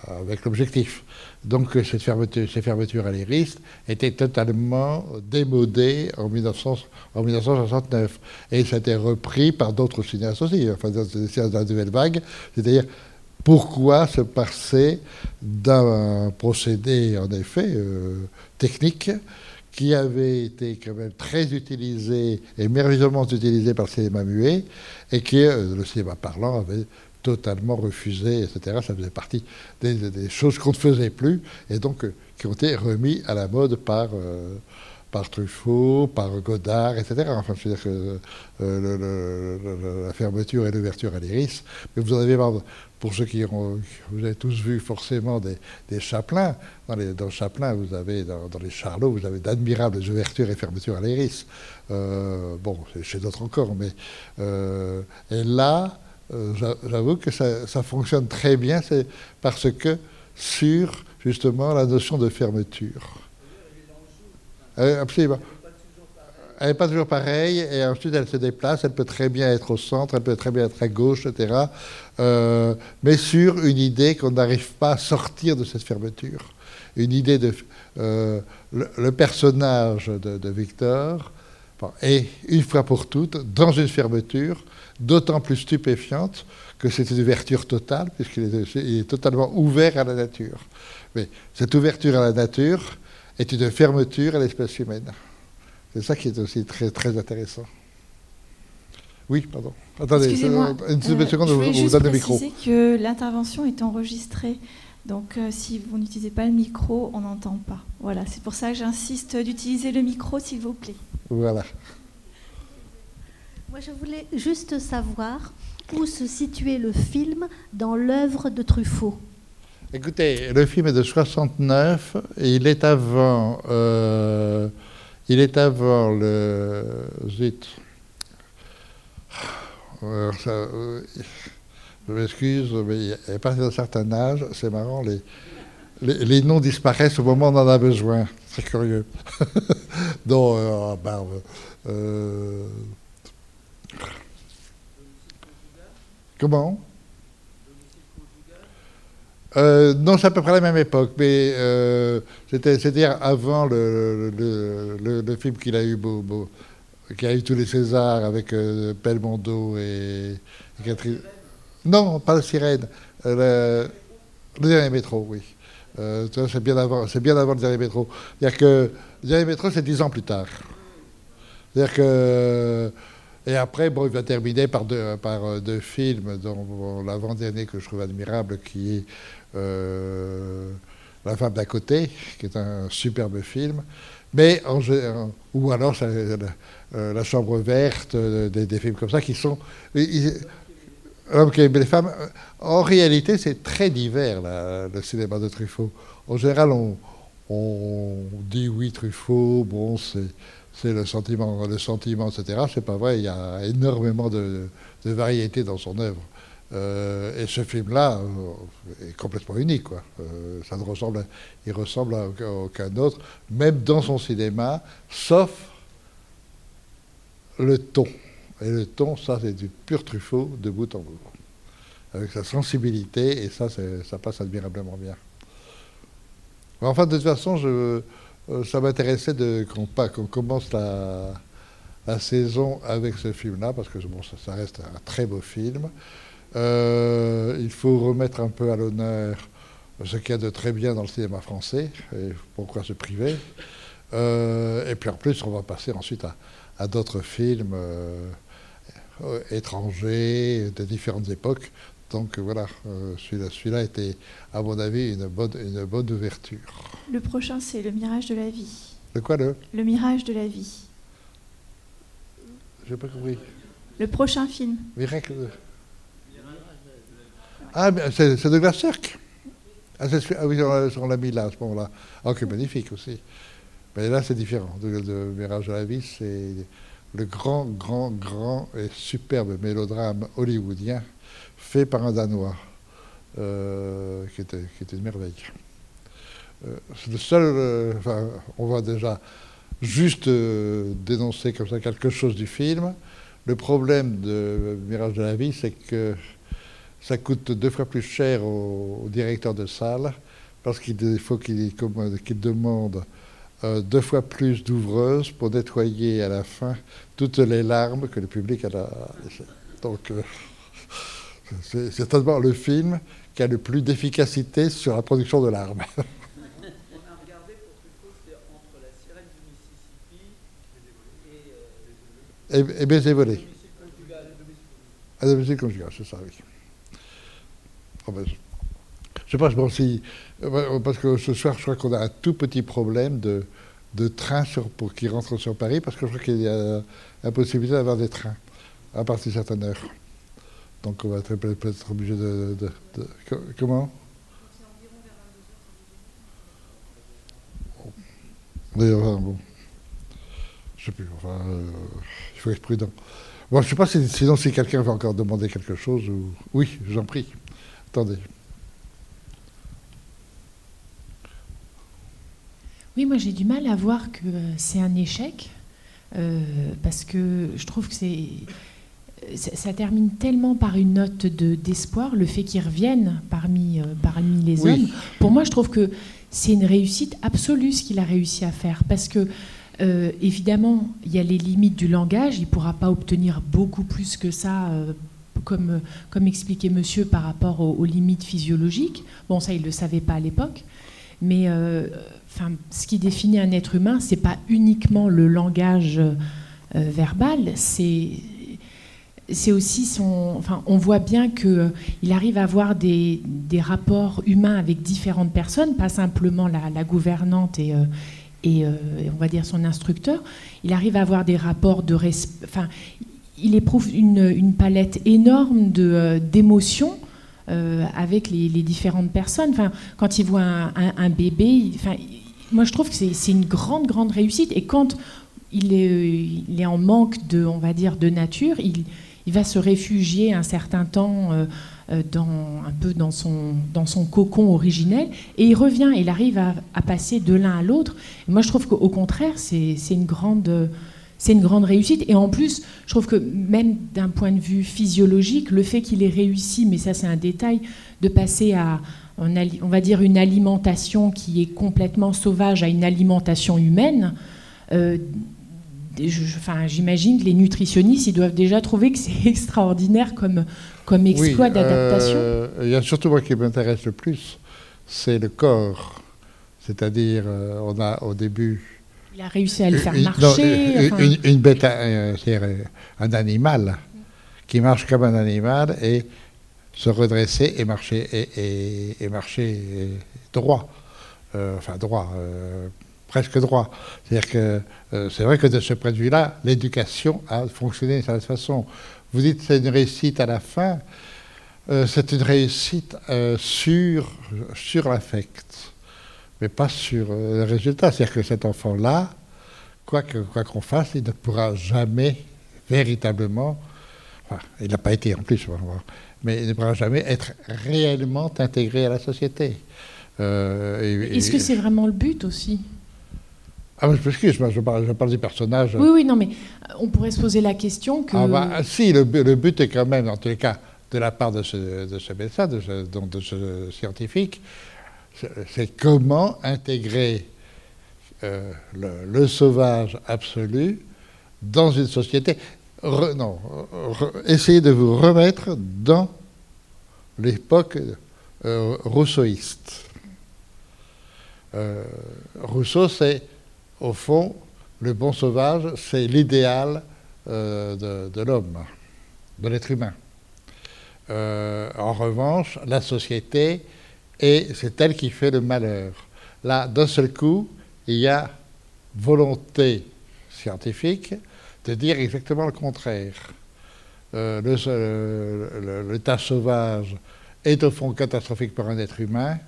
[0.06, 1.02] avec l'objectif.
[1.44, 8.20] Donc cette fermeture, ces fermetures à l'iris étaient totalement démodées en, 1969.
[8.50, 11.90] Et ça a été repris par d'autres cinéastes aussi, enfin des cinéastes de la nouvelle
[11.90, 12.20] vague.
[12.54, 12.84] C'est-à-dire,
[13.44, 15.00] pourquoi se passer
[15.42, 18.24] d'un procédé, en effet, euh,
[18.56, 19.10] technique
[19.70, 24.64] qui avait été quand même très utilisé et merveilleusement utilisé par le cinéma muet,
[25.10, 26.86] et qui, euh, le cinéma parlant, avait
[27.24, 28.78] totalement refusé, etc.
[28.86, 29.42] Ça faisait partie
[29.80, 33.48] des, choses qu'on ne faisait plus et donc euh, qui ont été remis à la
[33.48, 34.56] mode par, euh,
[35.10, 37.24] par Truffaut, par Godard, etc.
[37.28, 38.18] Enfin, je veux dire que
[38.60, 41.64] euh, la fermeture et l'ouverture à l'iris.
[41.96, 42.36] Mais vous en avez
[43.00, 45.56] pour ceux qui ont, vous avez tous vu forcément des,
[45.88, 46.00] des.
[46.86, 50.96] Dans, les, dans Chaplin, vous avez, dans, les Charlots, vous avez d'admirables ouvertures et fermetures
[50.96, 51.46] à l'iris.
[51.88, 53.92] bon, chez d'autres encore, mais.
[55.30, 59.06] et là, euh, j'avoue que ça, fonctionne très bien, c'est
[59.40, 59.98] parce que
[60.34, 63.18] sur justement la notion de fermeture.
[64.78, 65.38] Euh, absolument.
[66.58, 69.72] Elle n'est pas toujours pareille, et ensuite elle se déplace, elle peut très bien être
[69.72, 71.52] au centre, elle peut très bien être à gauche, etc.
[72.20, 76.52] Euh, mais sur une idée qu'on n'arrive pas à sortir de cette fermeture.
[76.96, 77.52] Une idée de.
[77.96, 81.32] le, personnage de, Victor
[82.02, 84.64] est, une fois pour toutes, dans une fermeture
[85.00, 86.46] d'autant plus stupéfiante
[86.78, 90.58] que c'est une ouverture totale, puisqu'il est, totalement ouvert à la nature.
[91.14, 92.98] Mais cette ouverture à la nature
[93.38, 95.10] est une fermeture à l'espèce humaine.
[95.94, 97.64] C'est ça qui est aussi très, très intéressant.
[99.28, 99.72] Oui, pardon.
[99.98, 102.38] Attendez, une euh, seconde, je vous, donne le micro.
[102.64, 104.58] que l'intervention est enregistrée.
[105.06, 107.80] Donc, euh, si vous n'utilisez pas le micro, on n'entend pas.
[108.00, 110.94] Voilà, c'est pour ça que j'insiste d'utiliser le micro, s'il vous plaît.
[111.28, 111.62] Voilà.
[113.70, 115.52] Moi, je voulais juste savoir
[115.92, 119.18] où se situait le film dans l'œuvre de Truffaut.
[119.92, 124.68] Écoutez, le film est de 69 et il est avant, euh,
[125.28, 126.84] il est avant le
[127.28, 127.68] zut.
[130.02, 130.32] Euh,
[132.08, 135.20] je m'excuse, mais à partir d'un certain âge, c'est marrant, les,
[136.02, 138.26] les, noms disparaissent au moment où on en a besoin.
[138.48, 139.04] C'est curieux.
[140.26, 140.96] Donc, euh.
[141.86, 142.66] Euh,
[146.38, 146.80] Comment?
[149.56, 155.36] Euh, non, c'est à peu près la même époque, mais euh, c'est-à-dire avant le, le,
[155.36, 156.50] film qu'il a eu, beau,
[157.16, 160.34] qui a eu tous les Césars avec euh, Belmondo et,
[160.84, 161.20] Catherine.
[161.84, 162.86] Non, pas la sirène.
[163.24, 163.88] le,
[164.60, 165.42] dernier métro, oui.
[165.96, 168.08] c'est bien avant, c'est bien avant le dernier métro.
[168.38, 168.90] C'est-à-dire que
[169.22, 170.46] le dernier métro, c'est dix ans plus tard.
[173.46, 178.00] Et après, bon, il va terminer par deux, euh, films, dont l'avant-dernier que je trouve
[178.00, 179.04] admirable, qui est
[179.54, 180.70] euh,
[181.26, 183.82] La femme d'à côté, qui est un superbe film,
[184.32, 184.62] Mais
[185.52, 185.94] ou alors
[186.92, 189.58] la, chambre verte, des, films comme ça qui sont.
[191.32, 192.10] L'homme qui aimait les femmes.
[192.60, 195.90] En réalité, c'est très divers le cinéma de Truffaut.
[196.28, 196.70] En général,
[197.50, 202.64] on, dit oui, Truffaut, bon, c'est le sentiment, le sentiment, etc.
[202.72, 204.68] C'est pas vrai, il y a énormément de,
[205.04, 206.20] de variété dans son œuvre.
[206.72, 210.02] Euh, et ce film-là euh, est complètement unique, quoi.
[210.20, 211.24] Euh, ça ne ressemble,
[211.66, 213.18] il ressemble à aucun autre,
[213.50, 215.50] même dans son cinéma, sauf
[217.58, 218.06] le ton.
[218.60, 221.18] Et le ton, ça, c'est du pur Truffaut de bout en bout,
[222.12, 225.16] avec sa sensibilité, et ça, ça passe admirablement bien.
[226.80, 228.02] Enfin, de toute façon, euh,
[228.64, 229.34] ça m'intéressait
[229.74, 231.34] qu'on commence la,
[232.18, 235.88] saison avec ce film-là, parce que bon, ça, reste un très beau film.
[236.54, 239.36] Euh, il faut remettre un peu à l'honneur
[240.04, 243.36] ce qu'il y a de très bien dans le cinéma français, et pourquoi se priver.
[244.12, 246.26] Euh, et puis en plus, on va passer ensuite
[246.78, 247.74] à, d'autres films
[249.50, 251.70] étrangers de différentes époques.
[252.10, 254.16] Donc voilà, euh, celui-là était,
[254.52, 256.58] à mon avis, une bonne, une bonne ouverture.
[257.12, 258.94] Le prochain, c'est Le Mirage de la vie.
[259.14, 259.56] Le quoi, le?
[259.72, 260.84] Le Mirage de la vie.
[262.88, 263.38] J'ai pas compris.
[263.98, 264.76] Le prochain film.
[264.96, 265.48] Miracle de...
[267.72, 269.18] Ah, c'est de Glass Cirque.
[269.98, 270.06] Ah,
[270.38, 271.90] ah, oui, on l'a mis là, à ce moment-là.
[272.24, 273.20] Ah, ok, magnifique aussi.
[273.96, 274.78] Mais là, c'est différent.
[274.82, 276.54] Le, Mirage de la vie, c'est
[277.14, 281.02] le grand, grand, grand et superbe mélodrame hollywoodien
[281.56, 282.56] fait par un Danois,
[283.38, 284.58] euh, qui, était,
[284.92, 285.32] une merveille.
[286.66, 286.76] Euh,
[287.10, 289.20] le seul, euh, enfin, on va déjà
[289.80, 292.94] juste dénoncer comme ça quelque chose du film.
[293.46, 296.14] Le problème de Mirage de la vie, c'est que
[297.00, 300.14] ça coûte deux fois plus cher au, directeur de salle,
[300.62, 301.74] parce qu'il faut qu'il
[302.40, 303.04] demande
[303.82, 306.76] deux fois plus d'ouvreuses pour nettoyer à la fin
[307.16, 308.88] toutes les larmes que le public a.
[309.82, 310.12] Donc,
[311.62, 313.00] c'est certainement le film
[313.34, 315.82] qui a le plus d'efficacité sur la production de l'arme.
[315.96, 316.04] On a
[317.22, 317.54] regardé
[318.00, 319.42] pour c'est entre la sirène du
[322.50, 323.46] Mississippi et, et Baiser volé.
[325.20, 326.30] Ah, domicile conjugal, c'est ça, oui.
[329.34, 330.00] Sais pas, je pense si.
[330.44, 333.44] Euh, parce que ce soir, je crois qu'on a un tout petit problème de,
[333.94, 336.82] de train sur, pour, qui rentre sur Paris, parce que je crois qu'il y a
[337.22, 338.36] la possibilité d'avoir des trains
[338.94, 339.82] à partir de certaines heures.
[340.84, 342.56] Donc on va être peut-être obligé de,
[343.58, 343.90] Comment?
[348.76, 349.36] D'ailleurs, bon.
[350.76, 351.62] Je sais plus, enfin, euh,
[352.34, 352.90] il faut être prudent.
[353.50, 356.30] Bon, je ne sais pas si, sinon si quelqu'un veut encore demander quelque chose ou.
[356.52, 357.26] Oui, j'en prie.
[357.88, 358.18] Attendez.
[362.96, 364.24] Oui, moi j'ai du mal à voir que
[364.56, 365.50] c'est un échec,
[366.16, 366.40] euh,
[366.82, 368.28] parce que je trouve que c'est
[369.34, 374.66] ça, termine tellement par une note d'espoir, le fait qu'ils reviennent parmi, euh, parmi les
[374.66, 374.88] hommes.
[375.18, 375.90] Pour moi, je trouve que
[376.30, 378.82] c'est une réussite absolue ce qu'il a réussi à faire.
[378.88, 379.28] Parce que,
[379.80, 382.38] euh, évidemment, il y a les limites du langage.
[382.38, 384.92] Il ne pourra pas obtenir beaucoup plus que ça, euh,
[385.44, 385.80] comme,
[386.10, 389.04] comme expliquait monsieur, par rapport aux, limites physiologiques.
[389.28, 390.64] Bon, ça, il ne le savait pas à l'époque.
[391.22, 396.00] Mais enfin, ce qui définit un être humain, c'est pas uniquement le langage
[396.74, 398.10] verbal, c'est
[399.30, 400.34] c'est aussi son.
[400.36, 401.70] Enfin, on voit bien qu'il euh,
[402.10, 403.22] arrive à avoir des,
[403.60, 407.84] rapports humains avec différentes personnes, pas simplement la, gouvernante et, euh,
[408.42, 408.72] et, euh,
[409.12, 410.22] on va dire son instructeur.
[410.64, 411.94] Il arrive à avoir des rapports de.
[411.94, 412.68] Enfin,
[413.42, 416.98] il éprouve une, palette énorme d'émotions.
[417.46, 419.50] Avec les, différentes personnes.
[419.50, 421.94] Enfin, quand il voit un, bébé, enfin,
[422.52, 424.52] moi je trouve que c'est une grande, grande réussite.
[424.56, 424.96] Et quand
[425.52, 428.84] il est, il est, en manque de, on va dire, de nature, il,
[429.26, 431.46] va se réfugier un certain temps euh,
[431.90, 432.26] euh, dans,
[432.66, 437.20] un peu dans son, dans son cocon originel, et il revient, il arrive à, passer
[437.20, 437.96] de l'un à l'autre.
[438.28, 440.70] Moi, je trouve qu'au contraire, c'est une grande...
[441.24, 442.04] C'est une grande réussite.
[442.06, 446.02] Et en plus, je trouve que même d'un point de vue physiologique, le fait qu'il
[446.02, 447.62] ait réussi, mais ça c'est un détail,
[448.02, 448.82] de passer à,
[449.16, 454.12] on va dire, une alimentation qui est complètement sauvage à une alimentation humaine,
[454.72, 454.98] euh,
[455.96, 460.44] j'imagine que les nutritionnistes, ils doivent déjà trouver que c'est extraordinaire comme,
[460.84, 462.18] comme exploit d'adaptation.
[462.18, 464.38] Euh, il y a surtout moi qui m'intéresse le plus,
[464.86, 466.02] c'est le corps.
[466.60, 468.73] C'est-à-dire, euh, on a au début.
[469.16, 470.90] Il a réussi à le faire marcher.
[471.22, 472.66] une, bête, euh, c'est-à-dire
[472.98, 473.76] un animal
[474.48, 476.04] qui marche comme un animal et
[476.72, 479.60] se redresser et marcher et, et, marcher
[480.32, 480.68] droit,
[481.32, 482.12] enfin droit,
[483.06, 483.70] presque droit.
[484.04, 484.60] C'est-à-dire que
[485.10, 488.66] c'est vrai que de ce point de vue-là, l'éducation a fonctionné de cette façon.
[489.12, 490.80] Vous dites c'est une réussite à la fin.
[491.68, 492.96] c'est une réussite
[493.38, 494.10] sur,
[494.54, 495.73] sur l'affect,
[496.44, 497.90] mais pas sur le résultat.
[497.90, 499.10] C'est-à-dire que cet enfant-là,
[499.86, 502.16] quoi qu'on quoi qu'on fasse, il ne pourra jamais
[502.68, 503.58] véritablement,
[504.28, 505.46] enfin, il n'a pas été en plus,
[506.22, 509.56] mais il ne pourra jamais être réellement intégré à la société.
[510.20, 512.60] Euh, Est-ce que c'est vraiment le but aussi?
[513.78, 515.74] Ah, je m'excuse, je parle, je parle des personnages.
[515.74, 516.28] Oui, oui, non, mais
[516.78, 518.16] on pourrait se poser la question que.
[518.16, 520.58] Ah, bah, si, le, le, but est quand même, en tous les cas,
[520.90, 524.40] de la part de ce, de ce médecin, de ce, donc de ce scientifique,
[525.48, 527.26] c'est comment intégrer
[528.22, 530.80] euh, le, sauvage absolu
[531.42, 532.36] dans une société?
[532.82, 533.38] non,
[534.26, 536.10] essayez de vous remettre dans
[537.18, 537.78] l'époque
[538.44, 539.84] euh, rousseauiste.
[541.54, 541.84] Euh,
[542.42, 543.22] Rousseau, c'est
[543.80, 544.34] au fond,
[544.80, 546.82] le bon sauvage, c'est l'idéal
[547.26, 548.58] de, de l'homme,
[549.38, 549.94] de l'être humain.
[551.08, 553.62] en revanche, la société,
[554.54, 555.92] c'est elle qui fait le malheur.
[556.42, 557.48] Là, d'un seul coup,
[557.86, 558.30] il y a
[558.96, 559.84] volonté
[560.30, 561.14] scientifique
[561.64, 563.14] de dire exactement le contraire.
[564.14, 566.96] Euh, l'état sauvage
[567.44, 569.38] est au fond catastrophique pour un être humain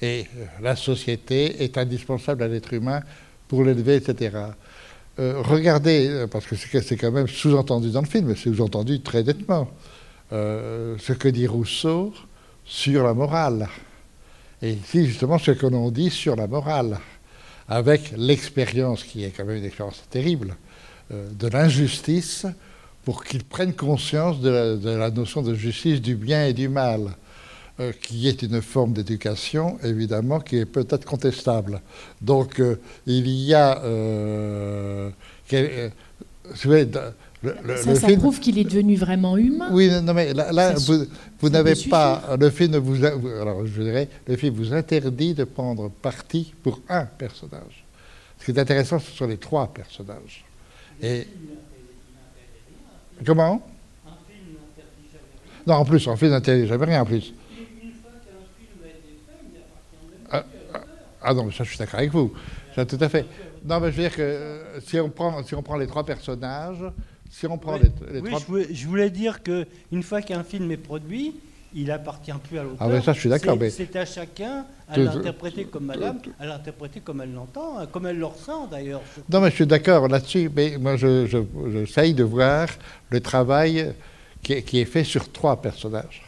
[0.00, 3.02] et euh, la société est indispensable à l'être humain
[3.46, 4.36] pour l'élever, etc.
[5.18, 9.68] Euh, regardez, parce que c'est quand même sous-entendu dans le film, c'est sous-entendu très nettement,
[10.30, 12.12] ce que dit Rousseau
[12.64, 13.68] sur la morale.
[14.66, 16.98] Et ici, justement, ce que l'on dit sur la morale
[17.68, 20.56] avec l'expérience, qui est quand même une expérience terrible,
[21.12, 22.46] euh, de l'injustice,
[23.04, 27.14] pour qu'ils prennent conscience de la, notion de justice du bien et du mal,
[27.78, 31.80] euh, qui est une forme d'éducation, évidemment, qui est peut-être contestable.
[32.20, 33.80] Donc, euh, il y a...
[37.42, 39.68] ça, prouve qu'il est devenu vraiment humain.
[39.70, 40.74] Oui, non, mais là,
[41.40, 42.36] vous, n'avez pas.
[42.38, 47.04] Le film vous, alors je dirais, le film vous interdit de prendre parti pour un
[47.04, 47.84] personnage.
[48.38, 50.44] Ce qui est intéressant, ce sont les trois personnages.
[51.02, 51.26] Et
[53.24, 53.62] comment?
[55.66, 57.34] Non, en plus, un film n'interdit jamais rien en plus.
[60.30, 60.80] Ah, ah,
[61.22, 62.32] ah, non, mais ça, je suis d'accord avec vous.
[62.74, 63.26] Ça, tout à fait.
[63.64, 66.04] Non, mais je veux dire que euh, si on prend, si on prend les trois
[66.04, 66.84] personnages,
[67.38, 68.32] si on prend les, oui,
[68.72, 71.34] je, voulais, dire qu'une fois qu'un film est produit,
[71.74, 72.78] il appartient plus à l'auteur.
[72.80, 73.58] Ah, mais ça, je suis d'accord.
[73.68, 78.18] C'est à chacun à l'interpréter comme madame, à l'interpréter comme elle l'entend, hein, comme elle
[78.18, 79.02] le ressent d'ailleurs.
[79.30, 82.68] Non, mais je suis d'accord là-dessus, mais moi, j'essaye de voir
[83.10, 83.92] le travail
[84.42, 86.22] qui qui est fait sur trois personnages.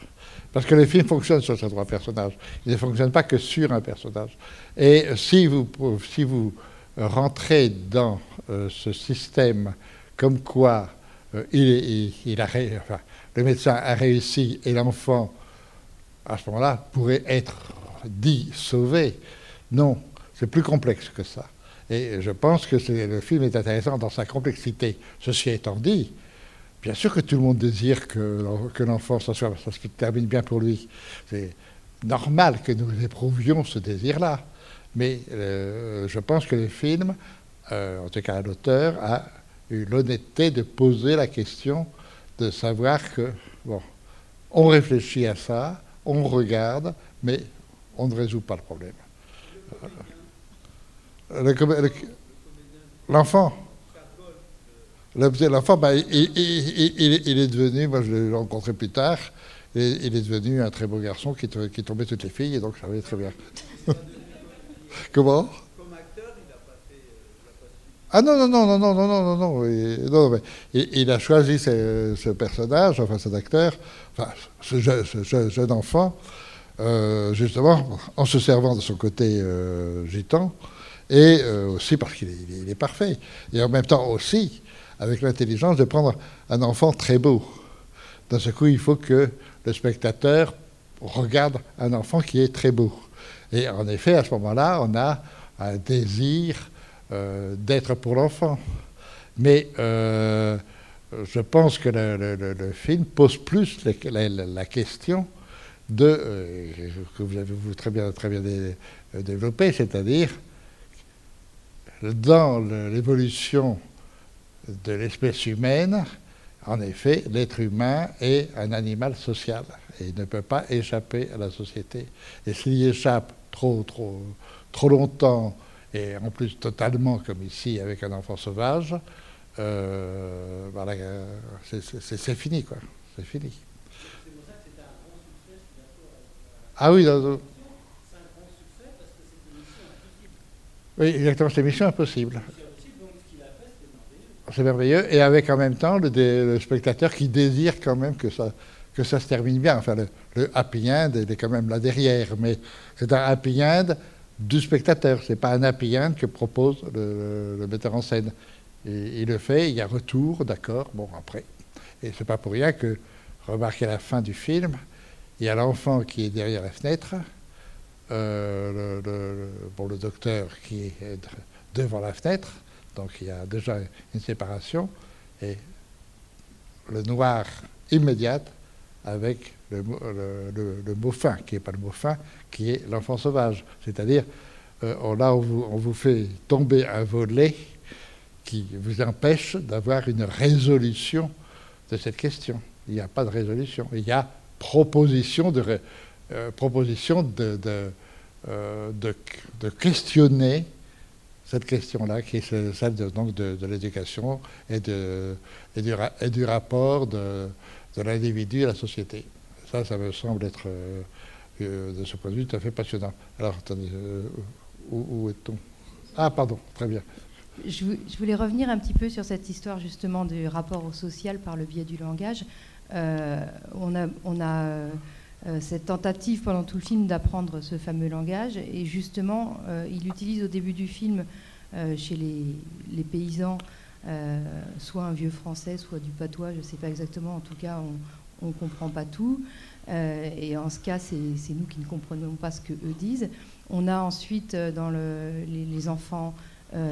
[0.52, 2.36] Parce que le film fonctionne sur ces trois personnages.
[2.66, 4.36] Il ne fonctionne pas que sur un personnage.
[4.76, 5.68] Et si vous,
[6.06, 6.52] si vous
[6.98, 9.72] rentrez dans euh, ce système
[10.14, 10.90] comme quoi
[11.35, 12.49] euh, il, a,
[13.35, 15.33] le médecin a réussi et l'enfant,
[16.24, 17.72] à ce moment-là, pourrait être
[18.05, 19.18] dit sauvé.
[19.72, 19.99] Non,
[20.35, 21.49] c'est plus complexe que ça.
[21.91, 24.99] Et je pense que le film est intéressant dans sa complexité.
[25.20, 26.12] Ceci étant dit,
[26.83, 28.45] bien sûr que tout le monde désire que,
[28.81, 30.89] l'enfant s'en soit, ça se termine bien pour lui.
[31.29, 31.55] C'est
[32.05, 34.45] normal que nous éprouvions ce désir-là.
[34.97, 37.14] Mais euh, je pense que le film,
[37.72, 39.26] euh, en tout cas l'auteur, a
[39.71, 41.87] l'honnêteté de poser la question
[42.39, 43.33] de savoir que,
[43.64, 43.83] bon,
[44.51, 47.41] on réfléchit à ça, on regarde, mais
[47.97, 48.95] on ne résout pas le problème.
[51.33, 51.89] Euh,
[53.09, 53.53] l'enfant.
[55.14, 59.19] L'enfant, ben, il, est devenu, moi je l'ai rencontré plus tard,
[59.75, 62.79] il est devenu un très beau garçon qui, qui tombait toutes les filles, et donc
[62.79, 63.33] ça allait très bien.
[65.12, 65.49] Comment?
[68.11, 70.40] Ah non, non, non, non, non, non, non, non, non, non mais
[70.72, 73.74] il, a choisi ce, personnage, enfin cet acteur,
[74.16, 74.30] enfin
[74.62, 76.16] ce, jeune enfant,
[76.80, 80.54] euh, justement en se servant de son côté euh, gitan,
[81.11, 82.28] et euh, aussi parce qu'il
[82.66, 83.18] est, parfait,
[83.52, 84.62] et en même temps aussi
[84.98, 86.14] avec l'intelligence de prendre
[86.48, 87.44] un enfant très beau.
[88.30, 89.28] Dans ce coup, il faut que
[89.66, 90.54] le spectateur
[91.02, 92.92] regarde un enfant qui est très beau.
[93.52, 95.22] Et en effet, à ce moment-là, on a
[95.59, 96.56] un désir
[97.11, 98.59] d'être pour l'enfant.
[99.38, 100.59] Mais euh,
[101.24, 105.26] je pense que le, film pose plus la, question
[106.00, 106.72] euh,
[107.16, 108.28] que vous avez très bien, très
[109.72, 110.30] c'est-à-dire
[112.02, 113.78] dans l'évolution
[114.68, 116.04] de l'espèce humaine,
[116.66, 119.64] en effet, l'être humain est un animal social
[120.00, 122.06] et ne peut pas échapper à la société.
[122.46, 124.22] Et s'il y échappe trop, trop,
[124.70, 125.56] trop longtemps
[125.95, 128.95] et en plus totalement comme ici avec un enfant sauvage,
[129.59, 130.95] euh, voilà,
[131.64, 132.76] c'est fini, quoi.
[133.16, 133.53] C'est fini.
[136.76, 137.07] Ah oui,
[140.99, 142.41] Oui, exactement, c'est Mission Impossible.
[144.53, 145.12] C'est merveilleux.
[145.12, 148.53] Et avec en même temps le, spectateur qui désire quand même que ça,
[148.95, 149.76] que ça se termine bien.
[149.76, 149.95] Enfin,
[150.34, 152.28] le, happy end, il est quand même là derrière.
[152.39, 152.59] Mais
[152.97, 153.95] c'est un happy end
[154.39, 155.22] du spectateur.
[155.22, 158.32] C'est pas un happy que propose le, metteur en scène.
[158.84, 161.45] Il le fait, il y a retour, d'accord, bon, après.
[162.03, 162.99] Et c'est pas pour rien que,
[163.47, 164.76] remarquez la fin du film,
[165.41, 167.14] il y a l'enfant qui est derrière la fenêtre,
[168.11, 171.18] euh, le, le docteur qui est
[171.74, 172.53] devant la fenêtre,
[172.95, 173.78] donc il y a déjà
[174.14, 174.89] une séparation,
[175.43, 175.57] et
[176.91, 177.45] le noir
[177.91, 178.41] immédiat
[179.05, 182.16] avec le, le, mot fin, qui n'est pas le mot fin,
[182.51, 183.64] qui est l'enfant sauvage.
[183.85, 184.25] C'est-à-dire,
[184.85, 187.55] euh, là, on vous, fait tomber un volet
[188.45, 191.31] qui vous empêche d'avoir une résolution
[191.91, 192.61] de cette question.
[192.87, 193.89] Il n'y a pas de résolution.
[193.93, 195.81] Il y a proposition de,
[196.31, 197.91] euh,
[198.49, 198.93] euh,
[199.79, 200.64] questionner
[201.45, 207.49] cette question-là, qui est celle de, de, l'éducation et du rapport de,
[207.97, 209.25] l'individu à la société.
[209.71, 211.03] Ça, ça me semble être, euh,
[211.61, 213.12] de ce point de vue, tout à fait passionnant.
[213.39, 213.91] Alors, attendez,
[214.91, 215.57] où, où est-on?
[216.16, 217.03] Ah, pardon, très bien.
[217.66, 217.85] Je,
[218.19, 221.64] voulais revenir un petit peu sur cette histoire justement du rapport au social par le
[221.64, 222.45] biais du langage.
[222.93, 224.89] on a,
[225.47, 228.57] euh, cette tentative pendant tout le film d'apprendre ce fameux langage.
[228.57, 231.25] Et justement, euh, il utilise au début du film
[231.75, 233.59] euh, chez les, paysans
[234.79, 237.79] soit un vieux français, soit du patois, je ne sais pas exactement, en tout cas
[237.79, 237.93] on
[238.47, 239.41] ne comprend pas tout.
[239.89, 243.28] et en ce cas, c'est nous qui ne comprenons pas ce qu'eux disent.
[243.70, 246.34] On a ensuite dans les, enfants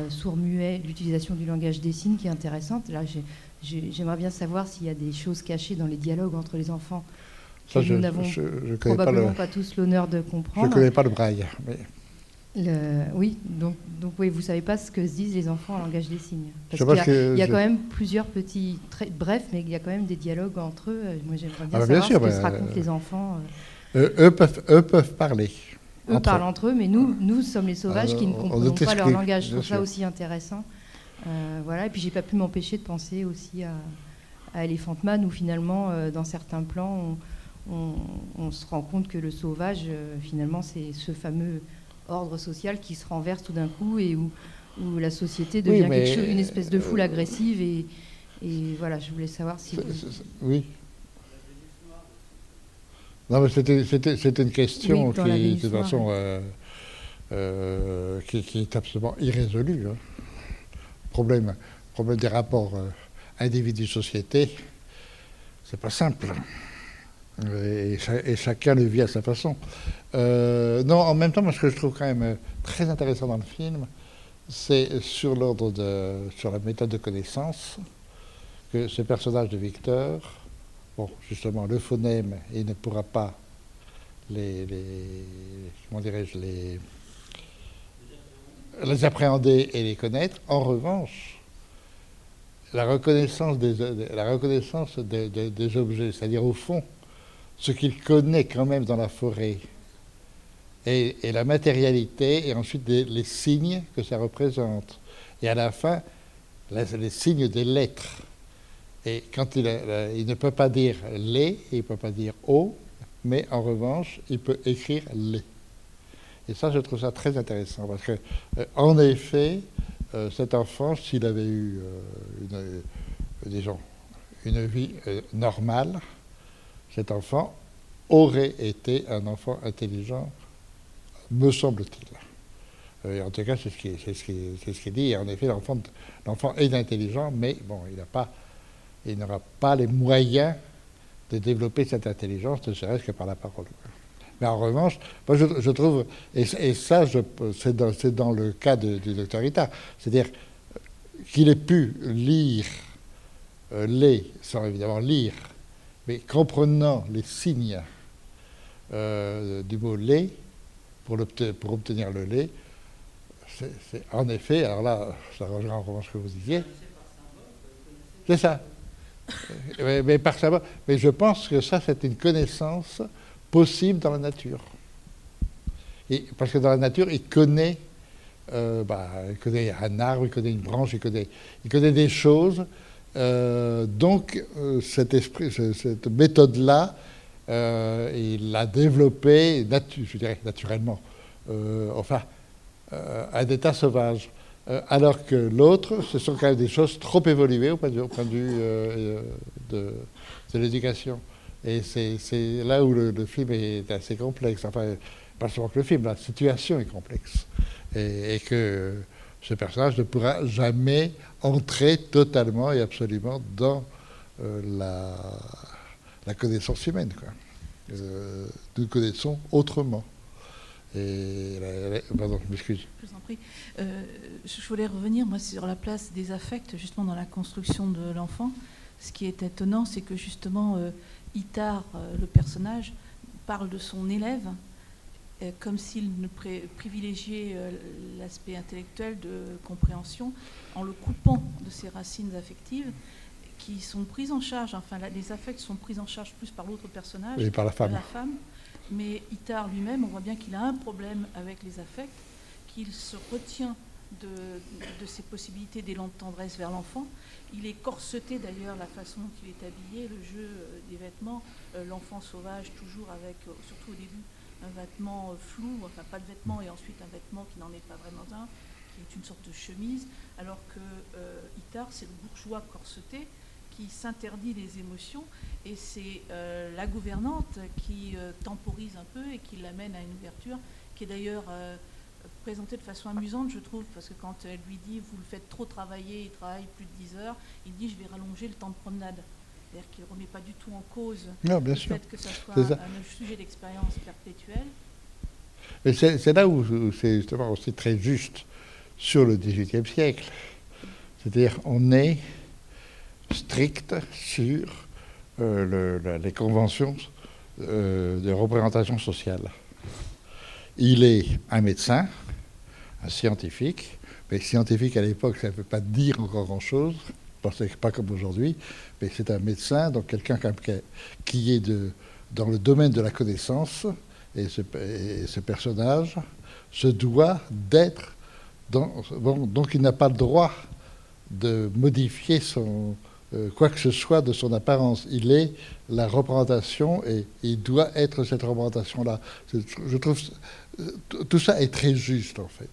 [0.08, 2.88] sourds-muets l'utilisation du langage des signes qui est intéressante.
[2.88, 3.02] Là,
[3.62, 7.04] j'aimerais bien savoir s'il y a des choses cachées dans les dialogues entre les enfants
[7.72, 8.22] que nous n'avons
[8.80, 10.66] probablement pas, tous l'honneur de comprendre.
[10.66, 11.44] Je ne connais pas le braille.
[13.14, 15.78] Oui, donc, donc oui, vous ne savez pas ce que se disent les enfants en
[15.78, 16.50] langage des signes.
[16.70, 19.90] Parce qu'il y a, quand même plusieurs petits, très brefs, mais il y a quand
[19.90, 21.02] même des dialogues entre eux.
[21.26, 23.38] Moi, j'aimerais bien, ah, savoir ce que se racontent les enfants.
[23.94, 24.08] Euh.
[24.18, 25.50] eux, peuvent, eux peuvent parler.
[26.10, 29.10] Eux parlent entre eux, mais nous, nous sommes les sauvages qui ne comprenons pas leur
[29.10, 29.46] langage.
[29.46, 30.64] Je trouve ça aussi intéressant.
[31.26, 33.72] Euh, voilà, et puis j'ai pas pu m'empêcher de penser aussi à,
[34.54, 37.16] à Elephant Man, où finalement, euh, dans certains plans,
[37.68, 37.94] on,
[38.38, 41.62] on, se rend compte que le sauvage, euh, finalement, c'est ce fameux
[42.08, 44.30] ordre social qui se renverse tout d'un coup et où,
[44.98, 45.88] la société devient
[46.28, 47.62] une espèce de foule agressive.
[47.62, 47.86] Et,
[48.78, 49.78] voilà, je voulais savoir si.
[50.42, 50.64] Oui.
[53.30, 56.40] Non, mais c'était une question qui, de toute façon, euh,
[57.32, 59.88] euh, qui, est absolument irrésolue.
[59.88, 59.96] Hein.
[61.10, 61.56] Problème,
[61.94, 62.74] problème des rapports
[63.40, 64.50] individu-société,
[65.64, 66.34] c'est pas simple
[67.44, 67.98] et,
[68.36, 69.56] chacun le vit à sa façon.
[70.14, 73.36] Euh, non, en même temps, ce que je trouve quand même euh, très intéressant dans
[73.36, 73.86] le film,
[74.48, 77.78] c'est sur l'ordre de, sur la méthode de connaissance,
[78.72, 80.20] que ce personnage de Victor,
[80.96, 83.34] bon, justement, le phonème, il ne pourra pas
[84.30, 84.66] les,
[85.88, 86.80] comment dirais-je, les,
[88.82, 90.38] les appréhender et les connaître.
[90.48, 91.38] En revanche,
[92.72, 93.74] la reconnaissance des,
[94.14, 96.82] la reconnaissance des objets, c'est-à-dire au fond,
[97.58, 99.58] ce qu'il connaît quand même dans la forêt
[100.84, 105.00] et, la matérialité et ensuite les signes que ça représente.
[105.42, 106.02] Et à la fin,
[106.70, 108.22] les, signes des lettres.
[109.04, 109.66] Et quand il,
[110.16, 112.74] il ne peut pas dire les, il ne peut pas dire o,
[113.26, 115.42] mais en revanche, il peut écrire les.
[116.48, 118.12] Et ça, je trouve ça très intéressant parce que,
[118.58, 119.60] euh, en effet,
[120.14, 121.80] euh, cet enfant, s'il avait eu
[122.52, 122.80] euh,
[123.44, 123.78] disons,
[124.44, 124.90] une vie
[125.34, 125.98] normale,
[126.96, 127.54] cet enfant
[128.08, 130.32] aurait été un enfant intelligent,
[131.30, 132.08] me semble-t-il.
[133.04, 135.14] Euh, en tout cas, c'est ce qui c'est ce, dit.
[135.14, 138.32] en effet, l'enfant est intelligent, mais bon, il pas,
[139.04, 140.54] il n'aura pas les moyens
[141.30, 143.66] de développer cette intelligence, ne serait-ce que par la parole.
[144.40, 146.44] Mais en revanche, moi je, trouve, et,
[146.74, 147.04] ça,
[147.54, 150.30] c'est dans, dans, le cas du docteur Ita, c'est-à-dire
[151.32, 152.64] qu'il ait pu lire
[153.72, 155.32] euh, les, sans évidemment lire
[156.06, 157.80] mais comprenant les signes
[158.92, 160.30] euh, du mot lait,
[161.04, 161.18] pour,
[161.72, 162.50] obtenir le lait,
[163.48, 166.62] c'est en effet, alors là, ça rejoint en revanche ce que vous disiez.
[168.26, 168.60] C'est ça.
[169.78, 170.34] mais, mais, par
[170.86, 173.02] mais je pense que ça, c'est une connaissance
[173.50, 174.64] possible dans la nature.
[176.10, 177.78] Et, parce que dans la nature, il connaît
[178.48, 181.26] bah, il connaît un arbre, il connaît une branche, il connaît,
[181.64, 182.64] il connaît des choses.
[183.86, 184.44] Donc,
[184.82, 186.94] cet esprit, cette méthode-là,
[187.48, 191.00] il l'a développée, je dirais naturellement,
[191.94, 192.22] enfin,
[192.90, 194.30] à d'état sauvage.
[194.88, 198.60] alors que l'autre, ce sont quand même des choses trop évoluées au point de vue,
[199.70, 199.92] de
[200.54, 201.20] l'éducation.
[201.64, 204.64] Et c'est là où le, film est assez complexe.
[204.64, 204.94] Enfin,
[205.38, 207.46] pas seulement que le film, la situation est complexe.
[207.94, 208.94] Et, que
[209.46, 213.84] ce personnage ne pourra jamais entrer totalement et absolument dans
[214.42, 215.14] euh,
[216.26, 217.12] la, connaissance humaine.
[217.16, 217.28] Quoi.
[217.92, 220.02] Euh, nous connaissons autrement.
[220.96, 221.60] Et
[222.18, 222.80] pardon, je m'excuse.
[223.00, 223.38] Je vous en prie.
[223.78, 224.02] Euh,
[224.44, 228.50] je voulais revenir moi, sur la place des affects, justement, dans la construction de l'enfant.
[228.98, 230.90] Ce qui est étonnant, c'est que justement, euh,
[231.34, 232.94] le personnage,
[233.46, 234.48] parle de son élève
[235.58, 236.28] comme s'il ne
[236.76, 237.70] privilégiait euh,
[238.18, 240.32] l'aspect intellectuel de compréhension
[240.74, 242.90] en le coupant de ses racines affectives
[243.58, 246.88] qui sont prises en charge, enfin les affects sont pris en charge plus par l'autre
[246.88, 247.92] personnage, et par la femme.
[247.92, 248.34] la femme.
[248.90, 252.08] Mais Itar lui-même, on voit bien qu'il a un problème avec les affects,
[252.68, 253.74] qu'il se retient
[254.20, 254.28] de,
[255.00, 257.06] de ses possibilités d'élan de tendresse vers l'enfant,
[257.54, 261.42] il est corseté d'ailleurs la façon dont il est habillé, le jeu euh, des vêtements,
[261.74, 264.22] euh, l'enfant sauvage toujours avec, euh, surtout au début,
[264.66, 267.96] un vêtement flou, enfin pas de vêtement et ensuite un vêtement qui n'en est pas
[267.96, 268.46] vraiment un,
[268.94, 270.06] qui est une sorte de chemise,
[270.38, 270.80] alors que
[271.58, 273.26] Itar c'est le bourgeois corseté
[273.70, 275.24] qui s'interdit les émotions
[275.64, 280.58] et c'est la gouvernante qui temporise un peu et qui l'amène à une ouverture
[280.94, 281.44] qui est d'ailleurs
[282.42, 285.48] présenté de façon amusante, je trouve, parce que quand elle lui dit vous le faites
[285.48, 287.36] trop travailler, il travaille plus de 10 heures,
[287.66, 289.22] il dit je vais rallonger le temps de promenade.
[289.70, 293.16] C'est-à-dire qu'il ne remet pas du tout en cause le fait que ce soit un,
[293.18, 294.66] sujet d'expérience perpétuelle.
[295.84, 298.44] Mais c'est là où c'est justement aussi très juste
[298.96, 300.30] sur le XVIIIe siècle.
[301.18, 302.18] C'est-à-dire on est
[303.32, 304.86] strict sur
[305.40, 306.96] euh, les conventions
[307.60, 309.50] euh, de représentation sociale.
[310.76, 312.06] Il est un médecin,
[313.02, 313.98] un scientifique,
[314.30, 316.94] mais scientifique à l'époque, ça ne veut pas dire encore grand-chose,
[317.80, 318.56] pas comme aujourd'hui,
[319.00, 320.38] mais c'est un médecin, donc quelqu'un
[321.24, 321.70] qui est
[322.32, 323.86] dans le domaine de la connaissance,
[324.34, 326.16] et ce, personnage
[326.70, 328.12] se doit d'être
[328.68, 330.52] donc il n'a pas le droit
[331.30, 332.96] de modifier son,
[333.34, 335.06] euh, quoi que ce soit de son apparence.
[335.10, 335.52] Il est
[335.88, 339.20] la représentation et il doit être cette représentation-là.
[339.52, 340.20] Je trouve
[341.28, 342.68] tout ça est très juste en fait.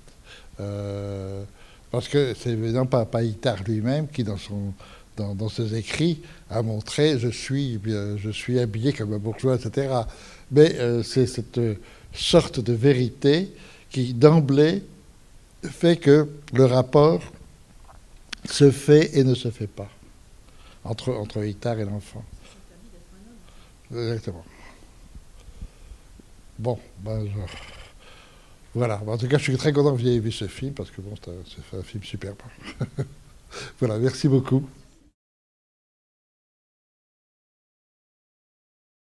[0.59, 1.43] Euh,
[1.93, 3.21] parce que c'est évidemment pas, pas
[3.67, 4.73] lui-même qui, dans, son,
[5.15, 9.93] dans, ses écrits, a montré je suis, je suis habillé comme un bourgeois, etc.
[10.49, 11.59] Mais euh, c'est cette
[12.11, 13.53] sorte de vérité
[13.91, 14.81] qui, d'emblée,
[15.61, 17.21] fait que le rapport
[18.49, 19.89] se fait et ne se fait pas
[20.83, 22.25] entre, entre et l'enfant.
[23.91, 24.43] Exactement.
[26.57, 27.27] Bon, ben,
[28.75, 29.01] voilà.
[29.05, 31.01] En tout cas, je suis très content que vous ayez vu ce film parce que
[31.01, 32.37] bon, c'est un film superbe.
[33.79, 34.63] voilà, merci beaucoup.